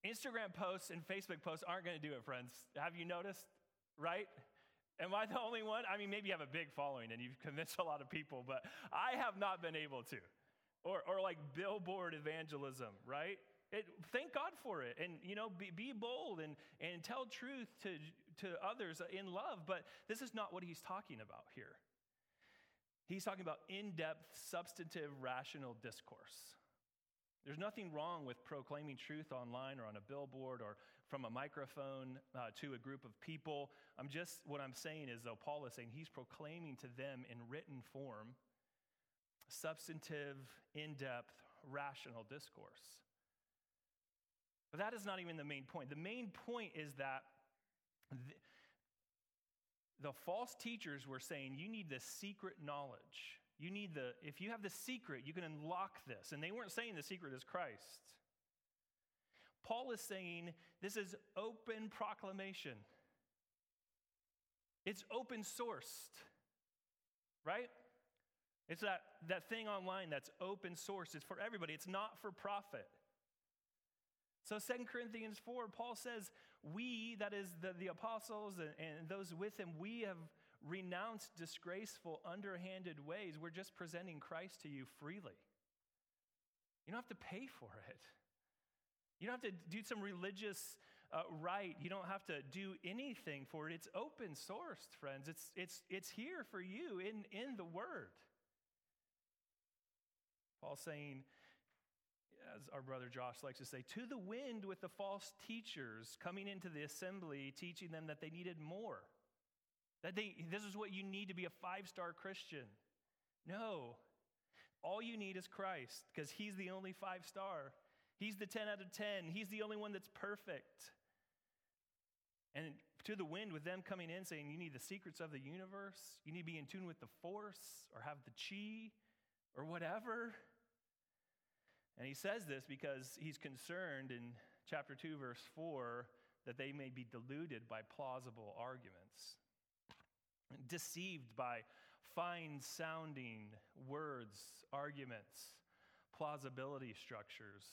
Instagram 0.05 0.53
posts 0.53 0.89
and 0.89 1.01
Facebook 1.07 1.41
posts 1.41 1.63
aren't 1.67 1.85
going 1.85 1.99
to 1.99 2.07
do 2.07 2.13
it, 2.13 2.23
friends. 2.25 2.53
Have 2.77 2.95
you 2.95 3.05
noticed? 3.05 3.52
Right? 3.97 4.27
Am 4.99 5.13
I 5.13 5.25
the 5.25 5.39
only 5.39 5.63
one? 5.63 5.83
I 5.91 5.97
mean, 5.97 6.09
maybe 6.09 6.27
you 6.27 6.33
have 6.33 6.41
a 6.41 6.51
big 6.51 6.71
following 6.75 7.11
and 7.11 7.21
you've 7.21 7.39
convinced 7.39 7.75
a 7.79 7.83
lot 7.83 8.01
of 8.01 8.09
people, 8.09 8.43
but 8.45 8.63
I 8.91 9.17
have 9.17 9.39
not 9.39 9.61
been 9.61 9.75
able 9.75 10.03
to. 10.03 10.17
Or, 10.83 10.99
or 11.07 11.21
like 11.21 11.37
billboard 11.55 12.13
evangelism, 12.13 12.89
right? 13.07 13.37
It, 13.71 13.85
thank 14.11 14.33
God 14.33 14.51
for 14.61 14.83
it. 14.83 14.97
And, 15.01 15.13
you 15.23 15.33
know, 15.33 15.49
be, 15.49 15.71
be 15.73 15.93
bold 15.97 16.41
and, 16.41 16.55
and 16.81 17.01
tell 17.01 17.25
truth 17.25 17.69
to, 17.83 17.89
to 18.45 18.53
others 18.63 19.01
in 19.17 19.27
love. 19.27 19.59
But 19.65 19.83
this 20.07 20.21
is 20.21 20.33
not 20.33 20.53
what 20.53 20.63
he's 20.63 20.81
talking 20.81 21.17
about 21.21 21.45
here. 21.55 21.79
He's 23.07 23.23
talking 23.23 23.41
about 23.41 23.59
in 23.69 23.91
depth, 23.91 24.25
substantive, 24.33 25.09
rational 25.21 25.75
discourse. 25.81 26.55
There's 27.45 27.57
nothing 27.57 27.91
wrong 27.91 28.25
with 28.25 28.43
proclaiming 28.45 28.95
truth 28.95 29.31
online 29.31 29.79
or 29.79 29.85
on 29.85 29.97
a 29.97 30.01
billboard 30.01 30.61
or 30.61 30.77
from 31.13 31.25
a 31.25 31.29
microphone 31.29 32.17
uh, 32.35 32.49
to 32.59 32.73
a 32.73 32.77
group 32.79 33.05
of 33.05 33.11
people. 33.21 33.69
I'm 33.99 34.09
just, 34.09 34.41
what 34.47 34.59
I'm 34.59 34.73
saying 34.73 35.09
is, 35.09 35.21
though, 35.21 35.37
Paul 35.45 35.63
is 35.67 35.73
saying 35.73 35.89
he's 35.93 36.09
proclaiming 36.09 36.75
to 36.77 36.87
them 36.97 37.23
in 37.29 37.37
written 37.47 37.83
form 37.93 38.33
substantive, 39.47 40.37
in 40.73 40.95
depth, 40.95 41.35
rational 41.69 42.25
discourse. 42.27 42.97
But 44.71 44.79
that 44.79 44.95
is 44.95 45.05
not 45.05 45.19
even 45.19 45.37
the 45.37 45.43
main 45.43 45.65
point. 45.71 45.91
The 45.91 45.95
main 45.95 46.31
point 46.47 46.71
is 46.73 46.95
that 46.95 47.21
the, 48.09 48.17
the 50.01 50.13
false 50.25 50.55
teachers 50.59 51.05
were 51.07 51.19
saying 51.19 51.57
you 51.59 51.69
need 51.69 51.91
the 51.91 51.99
secret 51.99 52.55
knowledge. 52.65 53.37
You 53.59 53.69
need 53.69 53.93
the, 53.93 54.13
if 54.23 54.41
you 54.41 54.49
have 54.49 54.63
the 54.63 54.71
secret, 54.71 55.21
you 55.25 55.33
can 55.33 55.43
unlock 55.43 55.91
this. 56.07 56.31
And 56.31 56.41
they 56.41 56.49
weren't 56.49 56.71
saying 56.71 56.95
the 56.95 57.03
secret 57.03 57.35
is 57.35 57.43
Christ. 57.43 57.99
Paul 59.63 59.91
is 59.91 60.01
saying 60.01 60.51
this 60.81 60.97
is 60.97 61.15
open 61.37 61.89
proclamation, 61.89 62.73
it's 64.85 65.03
open 65.11 65.41
sourced, 65.41 66.09
right? 67.45 67.69
It's 68.69 68.81
that, 68.81 69.01
that 69.27 69.49
thing 69.49 69.67
online 69.67 70.09
that's 70.09 70.29
open 70.39 70.75
source. 70.75 71.15
It's 71.15 71.25
for 71.25 71.37
everybody, 71.45 71.73
it's 71.73 71.87
not 71.87 72.19
for 72.21 72.31
profit. 72.31 72.87
So, 74.43 74.59
Second 74.59 74.87
Corinthians 74.87 75.37
4, 75.45 75.67
Paul 75.69 75.95
says, 75.95 76.31
We, 76.73 77.15
that 77.19 77.33
is 77.33 77.47
the, 77.61 77.73
the 77.77 77.87
apostles 77.87 78.55
and, 78.57 78.69
and 78.79 79.07
those 79.07 79.33
with 79.33 79.57
him, 79.57 79.69
we 79.77 80.01
have 80.01 80.17
renounced 80.67 81.35
disgraceful, 81.37 82.21
underhanded 82.25 83.05
ways. 83.05 83.37
We're 83.41 83.49
just 83.49 83.75
presenting 83.75 84.19
Christ 84.19 84.61
to 84.63 84.69
you 84.69 84.85
freely. 84.99 85.37
You 86.85 86.91
don't 86.91 86.97
have 86.97 87.07
to 87.07 87.15
pay 87.15 87.47
for 87.47 87.69
it. 87.89 87.99
You 89.23 89.29
don't 89.29 89.41
have 89.41 89.53
to 89.53 89.57
do 89.69 89.81
some 89.81 90.01
religious 90.01 90.75
uh, 91.13 91.21
rite. 91.39 91.77
You 91.79 91.89
don't 91.89 92.09
have 92.09 92.25
to 92.25 92.41
do 92.51 92.73
anything 92.83 93.45
for 93.49 93.69
it. 93.69 93.73
It's 93.73 93.87
open 93.95 94.35
sourced, 94.35 94.93
friends. 94.99 95.29
It's, 95.29 95.49
it's, 95.55 95.81
it's 95.89 96.09
here 96.09 96.43
for 96.51 96.59
you 96.59 96.99
in, 96.99 97.23
in 97.31 97.55
the 97.55 97.63
Word. 97.63 98.09
Paul 100.59 100.75
saying, 100.75 101.23
as 102.53 102.63
our 102.73 102.81
brother 102.81 103.05
Josh 103.09 103.37
likes 103.45 103.59
to 103.59 103.65
say, 103.65 103.85
to 103.93 104.05
the 104.05 104.17
wind 104.17 104.65
with 104.65 104.81
the 104.81 104.89
false 104.89 105.31
teachers 105.47 106.17
coming 106.21 106.49
into 106.49 106.67
the 106.67 106.83
assembly, 106.83 107.53
teaching 107.57 107.91
them 107.91 108.07
that 108.07 108.19
they 108.19 108.29
needed 108.29 108.57
more. 108.59 109.03
That 110.03 110.17
they, 110.17 110.35
this 110.51 110.63
is 110.63 110.75
what 110.75 110.91
you 110.91 111.01
need 111.01 111.29
to 111.29 111.33
be 111.33 111.45
a 111.45 111.61
five 111.61 111.87
star 111.87 112.11
Christian. 112.11 112.67
No. 113.47 113.95
All 114.83 115.01
you 115.01 115.15
need 115.15 115.37
is 115.37 115.47
Christ 115.47 116.03
because 116.13 116.29
he's 116.29 116.57
the 116.57 116.71
only 116.71 116.91
five 116.91 117.25
star. 117.25 117.71
He's 118.17 118.37
the 118.37 118.45
10 118.45 118.63
out 118.71 118.81
of 118.81 118.91
10. 118.91 119.31
He's 119.31 119.49
the 119.49 119.61
only 119.61 119.77
one 119.77 119.91
that's 119.91 120.09
perfect. 120.13 120.91
And 122.55 122.65
to 123.05 123.15
the 123.15 123.25
wind, 123.25 123.51
with 123.51 123.63
them 123.63 123.81
coming 123.83 124.09
in 124.09 124.25
saying, 124.25 124.49
You 124.49 124.57
need 124.57 124.73
the 124.73 124.79
secrets 124.79 125.19
of 125.19 125.31
the 125.31 125.39
universe, 125.39 125.99
you 126.25 126.31
need 126.31 126.41
to 126.41 126.45
be 126.45 126.57
in 126.57 126.65
tune 126.65 126.85
with 126.85 126.99
the 126.99 127.07
force, 127.21 127.85
or 127.93 128.01
have 128.01 128.17
the 128.25 128.31
chi, 128.31 128.91
or 129.57 129.65
whatever. 129.65 130.33
And 131.97 132.07
he 132.07 132.13
says 132.13 132.45
this 132.45 132.63
because 132.67 133.17
he's 133.19 133.37
concerned 133.37 134.11
in 134.11 134.33
chapter 134.69 134.95
2, 134.95 135.17
verse 135.17 135.41
4, 135.55 136.07
that 136.45 136.57
they 136.57 136.71
may 136.71 136.89
be 136.89 137.05
deluded 137.09 137.67
by 137.69 137.81
plausible 137.95 138.55
arguments, 138.59 139.37
deceived 140.67 141.35
by 141.35 141.59
fine 142.15 142.59
sounding 142.59 143.47
words, 143.87 144.39
arguments, 144.71 145.55
plausibility 146.17 146.93
structures. 146.93 147.63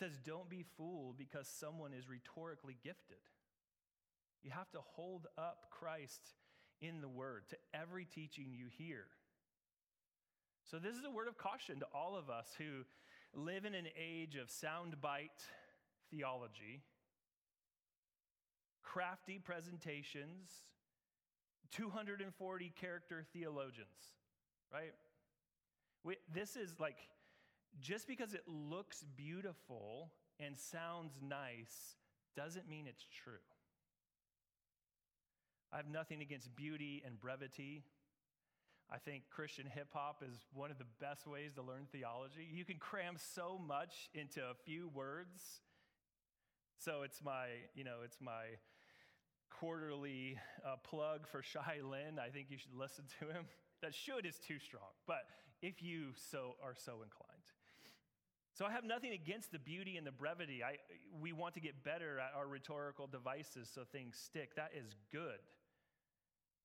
Says, 0.00 0.18
Don't 0.24 0.48
be 0.48 0.64
fooled 0.78 1.18
because 1.18 1.46
someone 1.46 1.92
is 1.92 2.08
rhetorically 2.08 2.78
gifted. 2.82 3.18
You 4.42 4.50
have 4.50 4.70
to 4.72 4.78
hold 4.80 5.26
up 5.36 5.66
Christ 5.70 6.34
in 6.80 7.02
the 7.02 7.08
word 7.08 7.42
to 7.50 7.56
every 7.74 8.06
teaching 8.06 8.46
you 8.50 8.66
hear. 8.78 9.04
So, 10.64 10.78
this 10.78 10.96
is 10.96 11.04
a 11.04 11.10
word 11.10 11.28
of 11.28 11.36
caution 11.36 11.80
to 11.80 11.86
all 11.94 12.16
of 12.16 12.30
us 12.30 12.46
who 12.56 12.86
live 13.34 13.66
in 13.66 13.74
an 13.74 13.88
age 13.94 14.36
of 14.36 14.48
soundbite 14.48 15.44
theology, 16.10 16.80
crafty 18.82 19.38
presentations, 19.38 20.50
240 21.72 22.72
character 22.80 23.26
theologians, 23.34 24.14
right? 24.72 24.94
We, 26.04 26.16
this 26.32 26.56
is 26.56 26.74
like, 26.80 26.96
just 27.78 28.06
because 28.06 28.34
it 28.34 28.42
looks 28.46 29.04
beautiful 29.16 30.10
and 30.38 30.56
sounds 30.56 31.20
nice 31.22 31.96
doesn't 32.36 32.68
mean 32.68 32.86
it's 32.86 33.04
true. 33.24 33.34
I 35.72 35.76
have 35.76 35.88
nothing 35.88 36.20
against 36.20 36.54
beauty 36.56 37.02
and 37.06 37.20
brevity. 37.20 37.84
I 38.92 38.98
think 38.98 39.22
Christian 39.30 39.66
hip 39.66 39.88
hop 39.92 40.22
is 40.28 40.36
one 40.52 40.70
of 40.72 40.78
the 40.78 40.86
best 41.00 41.26
ways 41.26 41.54
to 41.54 41.62
learn 41.62 41.86
theology. 41.92 42.48
You 42.52 42.64
can 42.64 42.78
cram 42.78 43.14
so 43.16 43.60
much 43.64 44.10
into 44.14 44.40
a 44.40 44.54
few 44.64 44.88
words. 44.88 45.60
So 46.78 47.02
it's 47.04 47.22
my, 47.22 47.46
you 47.74 47.84
know, 47.84 47.98
it's 48.04 48.18
my 48.20 48.58
quarterly 49.50 50.38
uh, 50.66 50.76
plug 50.82 51.28
for 51.28 51.42
Shai 51.42 51.78
Linne. 51.84 52.18
I 52.18 52.30
think 52.30 52.46
you 52.50 52.58
should 52.58 52.74
listen 52.74 53.04
to 53.20 53.26
him. 53.26 53.44
That 53.82 53.94
should 53.94 54.26
is 54.26 54.36
too 54.36 54.58
strong, 54.58 54.90
but 55.06 55.24
if 55.62 55.82
you 55.82 56.12
so 56.30 56.56
are 56.62 56.74
so 56.74 57.02
inclined. 57.02 57.29
So 58.60 58.66
I 58.66 58.72
have 58.72 58.84
nothing 58.84 59.12
against 59.12 59.52
the 59.52 59.58
beauty 59.58 59.96
and 59.96 60.06
the 60.06 60.12
brevity. 60.12 60.62
I, 60.62 60.76
we 61.18 61.32
want 61.32 61.54
to 61.54 61.60
get 61.60 61.82
better 61.82 62.20
at 62.20 62.32
our 62.36 62.46
rhetorical 62.46 63.06
devices 63.06 63.70
so 63.74 63.84
things 63.90 64.20
stick. 64.22 64.54
That 64.54 64.72
is 64.78 64.94
good. 65.10 65.38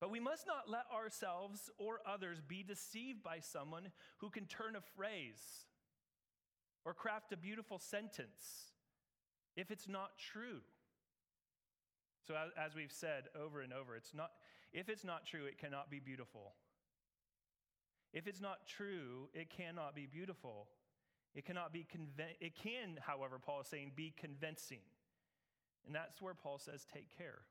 But 0.01 0.11
we 0.11 0.19
must 0.19 0.45
not 0.45 0.69
let 0.69 0.83
ourselves 0.93 1.69
or 1.77 2.01
others 2.05 2.41
be 2.45 2.63
deceived 2.63 3.23
by 3.23 3.39
someone 3.39 3.93
who 4.17 4.29
can 4.29 4.43
turn 4.45 4.75
a 4.75 4.81
phrase 4.97 5.39
or 6.83 6.93
craft 6.93 7.31
a 7.31 7.37
beautiful 7.37 7.79
sentence 7.79 8.73
if 9.55 9.71
it's 9.71 9.87
not 9.87 10.17
true. 10.17 10.59
So, 12.27 12.33
as 12.61 12.75
we've 12.75 12.91
said 12.91 13.29
over 13.41 13.61
and 13.61 13.71
over, 13.71 13.95
it's 13.95 14.13
not, 14.13 14.31
if 14.73 14.89
it's 14.89 15.05
not 15.05 15.25
true, 15.25 15.45
it 15.45 15.57
cannot 15.57 15.89
be 15.89 16.01
beautiful. 16.01 16.55
If 18.11 18.27
it's 18.27 18.41
not 18.41 18.67
true, 18.67 19.29
it 19.33 19.49
cannot 19.49 19.95
be 19.95 20.07
beautiful. 20.07 20.67
It 21.35 21.45
cannot 21.45 21.73
be 21.73 21.85
conven- 21.85 22.37
it 22.39 22.55
can, 22.55 22.97
however, 22.97 23.37
Paul 23.37 23.61
is 23.61 23.67
saying, 23.67 23.91
be 23.95 24.11
convincing. 24.11 24.81
And 25.85 25.93
that's 25.93 26.21
where 26.21 26.33
Paul 26.33 26.57
says, 26.57 26.85
take 26.85 27.15
care. 27.15 27.45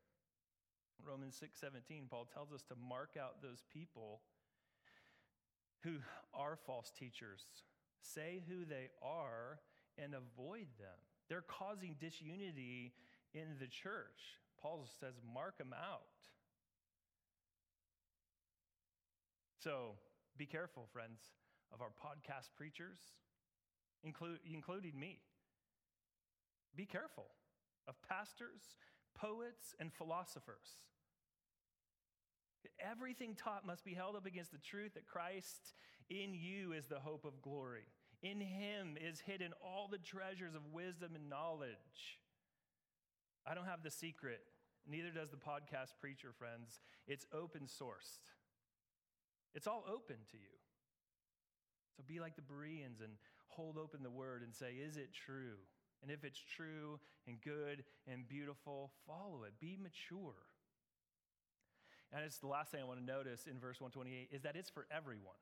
Romans 1.02 1.36
6:17 1.36 2.08
Paul 2.08 2.24
tells 2.24 2.52
us 2.52 2.62
to 2.64 2.76
mark 2.76 3.16
out 3.16 3.42
those 3.42 3.62
people 3.72 4.22
who 5.82 5.98
are 6.32 6.56
false 6.56 6.90
teachers. 6.90 7.44
Say 8.00 8.42
who 8.48 8.64
they 8.64 8.90
are 9.02 9.60
and 9.98 10.14
avoid 10.14 10.66
them. 10.78 10.98
They're 11.28 11.42
causing 11.42 11.96
disunity 12.00 12.94
in 13.32 13.58
the 13.58 13.66
church. 13.66 14.40
Paul 14.60 14.86
says 15.00 15.14
mark 15.34 15.58
them 15.58 15.74
out. 15.74 16.02
So, 19.58 19.96
be 20.36 20.46
careful 20.46 20.86
friends 20.92 21.20
of 21.72 21.80
our 21.80 21.88
podcast 21.88 22.50
preachers, 22.56 22.98
including 24.04 24.98
me. 24.98 25.18
Be 26.76 26.86
careful 26.86 27.26
of 27.86 27.94
pastors 28.08 28.62
poets, 29.14 29.74
and 29.80 29.92
philosophers. 29.92 30.78
Everything 32.80 33.34
taught 33.34 33.66
must 33.66 33.84
be 33.84 33.94
held 33.94 34.16
up 34.16 34.26
against 34.26 34.52
the 34.52 34.58
truth 34.58 34.94
that 34.94 35.06
Christ 35.06 35.74
in 36.10 36.34
you 36.34 36.72
is 36.72 36.86
the 36.86 36.98
hope 36.98 37.24
of 37.24 37.40
glory. 37.42 37.86
In 38.22 38.40
him 38.40 38.96
is 39.00 39.20
hidden 39.20 39.52
all 39.62 39.88
the 39.90 39.98
treasures 39.98 40.54
of 40.54 40.62
wisdom 40.72 41.14
and 41.14 41.28
knowledge. 41.28 42.18
I 43.46 43.54
don't 43.54 43.66
have 43.66 43.82
the 43.82 43.90
secret, 43.90 44.40
neither 44.88 45.10
does 45.10 45.30
the 45.30 45.36
podcast 45.36 45.92
preacher, 46.00 46.32
friends. 46.36 46.80
It's 47.06 47.26
open 47.32 47.62
sourced, 47.62 48.20
it's 49.54 49.66
all 49.66 49.84
open 49.86 50.16
to 50.32 50.36
you. 50.36 50.56
So 51.96 52.02
be 52.08 52.18
like 52.18 52.34
the 52.34 52.42
Bereans 52.42 53.00
and 53.00 53.12
hold 53.56 53.78
open 53.78 54.02
the 54.02 54.10
word 54.10 54.42
and 54.42 54.54
say, 54.54 54.72
Is 54.72 54.96
it 54.96 55.10
true? 55.12 55.58
And 56.02 56.10
if 56.10 56.24
it's 56.24 56.38
true 56.38 57.00
and 57.26 57.40
good 57.40 57.84
and 58.06 58.28
beautiful, 58.28 58.90
follow 59.06 59.44
it. 59.44 59.54
Be 59.58 59.78
mature. 59.80 60.34
And 62.12 62.22
it's 62.24 62.38
the 62.38 62.46
last 62.46 62.70
thing 62.70 62.80
I 62.80 62.84
want 62.84 63.00
to 63.00 63.04
notice 63.04 63.46
in 63.50 63.58
verse 63.58 63.80
128 63.80 64.28
is 64.30 64.42
that 64.42 64.54
it's 64.54 64.70
for 64.70 64.86
everyone. 64.90 65.40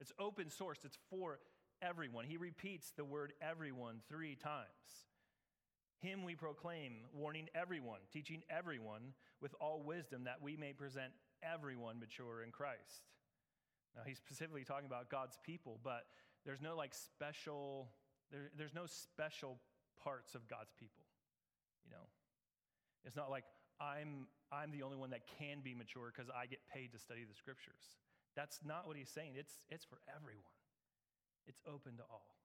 It's 0.00 0.12
open 0.18 0.48
source, 0.48 0.78
it's 0.84 0.98
for 1.10 1.38
everyone. 1.82 2.24
He 2.24 2.38
repeats 2.38 2.92
the 2.96 3.04
word 3.04 3.34
everyone 3.42 4.00
three 4.08 4.34
times. 4.34 5.06
Him 6.00 6.24
we 6.24 6.34
proclaim, 6.34 6.92
warning 7.12 7.48
everyone, 7.54 8.00
teaching 8.10 8.42
everyone 8.48 9.12
with 9.42 9.54
all 9.60 9.82
wisdom 9.84 10.24
that 10.24 10.40
we 10.40 10.56
may 10.56 10.72
present 10.72 11.12
everyone 11.42 12.00
mature 12.00 12.42
in 12.42 12.50
Christ. 12.50 13.04
Now, 13.94 14.02
he's 14.06 14.18
specifically 14.18 14.64
talking 14.64 14.86
about 14.86 15.10
God's 15.10 15.38
people, 15.44 15.78
but 15.84 16.06
there's 16.44 16.60
no 16.60 16.76
like 16.76 16.94
special, 16.94 17.88
there, 18.30 18.50
there's 18.56 18.74
no 18.74 18.86
special 18.86 19.58
parts 20.02 20.34
of 20.34 20.48
God's 20.48 20.72
people. 20.78 21.04
You 21.84 21.92
know, 21.92 22.06
it's 23.04 23.16
not 23.16 23.30
like 23.30 23.44
I'm, 23.80 24.26
I'm 24.52 24.70
the 24.70 24.82
only 24.82 24.96
one 24.96 25.10
that 25.10 25.22
can 25.38 25.60
be 25.62 25.74
mature 25.74 26.12
because 26.14 26.30
I 26.30 26.46
get 26.46 26.60
paid 26.72 26.92
to 26.92 26.98
study 26.98 27.24
the 27.28 27.34
scriptures. 27.34 27.98
That's 28.36 28.60
not 28.64 28.86
what 28.86 28.96
he's 28.96 29.08
saying. 29.08 29.32
It's, 29.36 29.52
it's 29.70 29.84
for 29.84 29.98
everyone, 30.16 30.58
it's 31.46 31.60
open 31.66 31.96
to 31.96 32.04
all. 32.10 32.36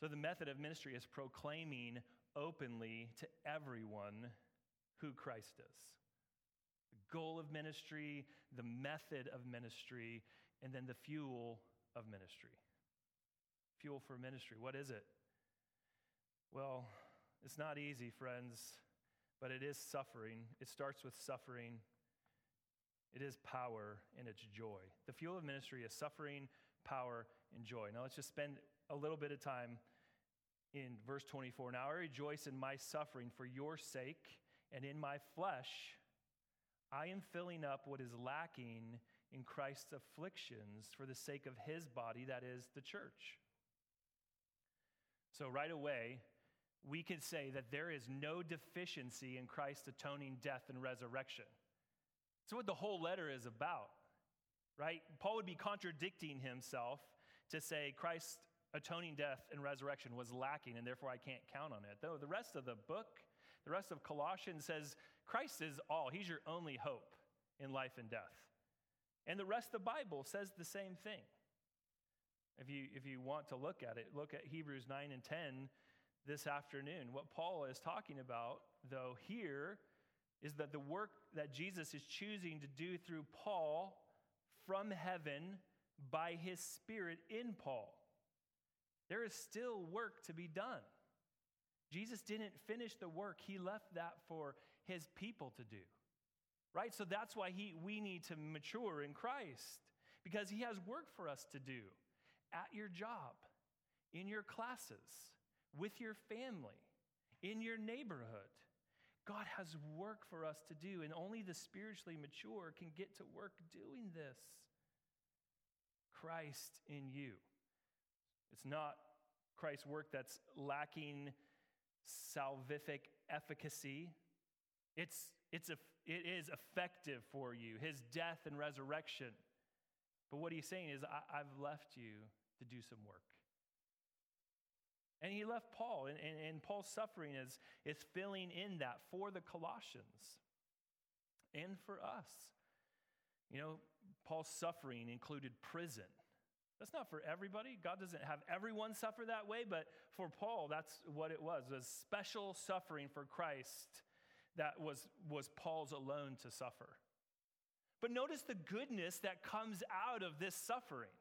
So 0.00 0.08
the 0.08 0.16
method 0.16 0.48
of 0.48 0.58
ministry 0.58 0.94
is 0.94 1.06
proclaiming 1.06 2.00
openly 2.34 3.10
to 3.20 3.26
everyone 3.46 4.30
who 5.00 5.12
Christ 5.12 5.54
is. 5.58 5.78
The 6.90 7.16
goal 7.16 7.38
of 7.38 7.52
ministry, 7.52 8.26
the 8.56 8.64
method 8.64 9.28
of 9.32 9.46
ministry, 9.46 10.22
and 10.62 10.72
then 10.72 10.86
the 10.86 10.94
fuel 10.94 11.60
of 11.96 12.04
ministry. 12.10 12.50
Fuel 13.80 14.00
for 14.06 14.16
ministry. 14.16 14.56
What 14.58 14.74
is 14.74 14.90
it? 14.90 15.04
Well, 16.52 16.86
it's 17.44 17.58
not 17.58 17.78
easy, 17.78 18.10
friends, 18.10 18.60
but 19.40 19.50
it 19.50 19.62
is 19.62 19.76
suffering. 19.76 20.38
It 20.60 20.68
starts 20.68 21.02
with 21.02 21.14
suffering. 21.14 21.80
It 23.14 23.22
is 23.22 23.38
power 23.44 23.98
and 24.18 24.28
it's 24.28 24.42
joy. 24.54 24.80
The 25.06 25.12
fuel 25.12 25.36
of 25.36 25.44
ministry 25.44 25.82
is 25.82 25.92
suffering, 25.92 26.48
power, 26.84 27.26
and 27.54 27.64
joy. 27.64 27.88
Now 27.94 28.02
let's 28.02 28.16
just 28.16 28.28
spend 28.28 28.58
a 28.90 28.96
little 28.96 29.16
bit 29.16 29.32
of 29.32 29.40
time 29.40 29.78
in 30.74 30.96
verse 31.06 31.24
24 31.24 31.72
Now 31.72 31.88
I 31.90 31.92
rejoice 31.92 32.46
in 32.46 32.56
my 32.56 32.76
suffering 32.76 33.30
for 33.36 33.44
your 33.44 33.76
sake, 33.76 34.38
and 34.72 34.84
in 34.84 34.98
my 34.98 35.16
flesh 35.34 35.68
I 36.92 37.06
am 37.06 37.22
filling 37.32 37.64
up 37.64 37.82
what 37.86 38.00
is 38.00 38.12
lacking 38.22 38.98
in 39.32 39.42
Christ's 39.44 39.94
afflictions 39.94 40.90
for 40.94 41.06
the 41.06 41.14
sake 41.14 41.46
of 41.46 41.54
his 41.66 41.88
body, 41.88 42.26
that 42.28 42.42
is 42.44 42.68
the 42.74 42.82
church. 42.82 43.38
So, 45.30 45.48
right 45.48 45.70
away, 45.70 46.18
we 46.86 47.02
can 47.02 47.22
say 47.22 47.50
that 47.54 47.70
there 47.70 47.90
is 47.90 48.08
no 48.10 48.42
deficiency 48.42 49.38
in 49.38 49.46
Christ's 49.46 49.88
atoning 49.88 50.36
death 50.42 50.64
and 50.68 50.82
resurrection. 50.82 51.46
That's 52.44 52.54
what 52.54 52.66
the 52.66 52.74
whole 52.74 53.00
letter 53.00 53.30
is 53.30 53.46
about, 53.46 53.88
right? 54.78 55.00
Paul 55.18 55.36
would 55.36 55.46
be 55.46 55.54
contradicting 55.54 56.40
himself 56.40 57.00
to 57.50 57.60
say 57.60 57.94
Christ's 57.96 58.38
atoning 58.74 59.14
death 59.14 59.40
and 59.50 59.62
resurrection 59.62 60.16
was 60.16 60.30
lacking, 60.30 60.76
and 60.76 60.86
therefore 60.86 61.08
I 61.08 61.16
can't 61.16 61.42
count 61.52 61.72
on 61.72 61.84
it. 61.90 61.98
Though 62.02 62.18
the 62.20 62.26
rest 62.26 62.56
of 62.56 62.66
the 62.66 62.76
book, 62.86 63.06
the 63.64 63.70
rest 63.70 63.92
of 63.92 64.02
Colossians 64.02 64.64
says 64.64 64.96
Christ 65.26 65.62
is 65.62 65.78
all, 65.88 66.10
He's 66.12 66.28
your 66.28 66.40
only 66.46 66.78
hope 66.82 67.16
in 67.58 67.72
life 67.72 67.92
and 67.98 68.10
death. 68.10 68.20
And 69.26 69.38
the 69.38 69.44
rest 69.44 69.68
of 69.68 69.72
the 69.72 69.90
Bible 69.90 70.24
says 70.24 70.52
the 70.56 70.64
same 70.64 70.96
thing. 71.02 71.22
If 72.58 72.68
you, 72.68 72.84
if 72.94 73.06
you 73.06 73.20
want 73.20 73.48
to 73.48 73.56
look 73.56 73.82
at 73.82 73.96
it, 73.96 74.08
look 74.14 74.34
at 74.34 74.42
Hebrews 74.44 74.84
9 74.88 75.10
and 75.12 75.22
10 75.22 75.68
this 76.26 76.46
afternoon. 76.46 77.12
What 77.12 77.30
Paul 77.30 77.64
is 77.64 77.78
talking 77.78 78.18
about, 78.18 78.60
though, 78.90 79.16
here 79.26 79.78
is 80.42 80.54
that 80.54 80.72
the 80.72 80.80
work 80.80 81.10
that 81.34 81.52
Jesus 81.52 81.94
is 81.94 82.02
choosing 82.04 82.60
to 82.60 82.66
do 82.66 82.98
through 82.98 83.24
Paul 83.44 83.96
from 84.66 84.90
heaven 84.90 85.58
by 86.10 86.36
his 86.40 86.60
Spirit 86.60 87.18
in 87.30 87.54
Paul. 87.58 87.94
There 89.08 89.24
is 89.24 89.34
still 89.34 89.82
work 89.90 90.24
to 90.26 90.34
be 90.34 90.48
done. 90.48 90.80
Jesus 91.90 92.22
didn't 92.22 92.52
finish 92.66 92.94
the 92.94 93.08
work, 93.08 93.38
he 93.46 93.58
left 93.58 93.94
that 93.94 94.14
for 94.26 94.56
his 94.86 95.08
people 95.16 95.52
to 95.56 95.62
do. 95.64 95.82
Right? 96.74 96.94
So 96.94 97.04
that's 97.04 97.36
why 97.36 97.50
he, 97.50 97.74
we 97.82 98.00
need 98.00 98.24
to 98.28 98.36
mature 98.36 99.02
in 99.02 99.12
Christ 99.12 99.80
because 100.24 100.48
he 100.48 100.60
has 100.62 100.76
work 100.86 101.06
for 101.16 101.28
us 101.28 101.46
to 101.52 101.58
do 101.58 101.82
at 102.52 102.68
your 102.72 102.88
job, 102.88 103.34
in 104.14 104.28
your 104.28 104.42
classes, 104.42 105.34
with 105.76 106.00
your 106.00 106.14
family, 106.28 106.80
in 107.42 107.60
your 107.60 107.76
neighborhood. 107.76 108.50
God 109.26 109.46
has 109.56 109.76
work 109.96 110.20
for 110.28 110.44
us 110.44 110.56
to 110.68 110.74
do, 110.74 111.02
and 111.02 111.12
only 111.12 111.42
the 111.42 111.54
spiritually 111.54 112.18
mature 112.20 112.74
can 112.76 112.88
get 112.96 113.16
to 113.18 113.24
work 113.34 113.52
doing 113.72 114.10
this. 114.14 114.38
Christ 116.12 116.80
in 116.88 117.10
you. 117.10 117.32
It's 118.52 118.64
not 118.64 118.94
Christ's 119.56 119.86
work 119.86 120.08
that's 120.12 120.40
lacking 120.56 121.30
salvific 122.36 123.10
efficacy. 123.30 124.10
It's, 124.96 125.28
it's 125.52 125.70
a, 125.70 125.76
it 126.06 126.24
is 126.26 126.48
effective 126.48 127.22
for 127.30 127.54
you, 127.54 127.76
his 127.80 128.02
death 128.12 128.40
and 128.46 128.58
resurrection. 128.58 129.32
But 130.30 130.38
what 130.38 130.52
he's 130.52 130.66
saying 130.66 130.90
is, 130.90 131.02
I, 131.04 131.36
have 131.38 131.46
left 131.62 131.96
you 131.96 132.24
to 132.58 132.64
do 132.64 132.82
some 132.88 132.98
work. 133.06 133.22
And 135.20 135.32
he 135.32 135.44
left 135.44 135.66
Paul, 135.76 136.06
and, 136.06 136.18
and, 136.18 136.48
and 136.48 136.62
Paul's 136.62 136.88
suffering 136.88 137.34
is, 137.34 137.60
is 137.84 137.98
filling 138.12 138.50
in 138.50 138.78
that 138.78 138.98
for 139.10 139.30
the 139.30 139.40
Colossians 139.40 140.40
and 141.54 141.78
for 141.86 142.00
us. 142.02 142.26
You 143.50 143.60
know, 143.60 143.74
Paul's 144.26 144.48
suffering 144.48 145.08
included 145.08 145.52
prison. 145.62 146.10
That's 146.80 146.92
not 146.92 147.08
for 147.08 147.22
everybody. 147.30 147.78
God 147.84 148.00
doesn't 148.00 148.24
have 148.24 148.40
everyone 148.52 148.94
suffer 148.94 149.22
that 149.28 149.46
way, 149.46 149.60
but 149.68 149.84
for 150.16 150.28
Paul, 150.28 150.66
that's 150.68 151.00
what 151.04 151.30
it 151.30 151.40
was, 151.40 151.62
was 151.70 151.86
special 151.86 152.54
suffering 152.54 153.06
for 153.12 153.24
Christ 153.24 154.02
that 154.56 154.80
was, 154.80 155.08
was 155.28 155.50
Paul's 155.56 155.92
alone 155.92 156.36
to 156.42 156.50
suffer. 156.50 156.88
But 158.00 158.10
notice 158.10 158.42
the 158.42 158.54
goodness 158.54 159.18
that 159.18 159.42
comes 159.44 159.82
out 160.10 160.22
of 160.22 160.38
this 160.38 160.54
suffering. 160.54 161.14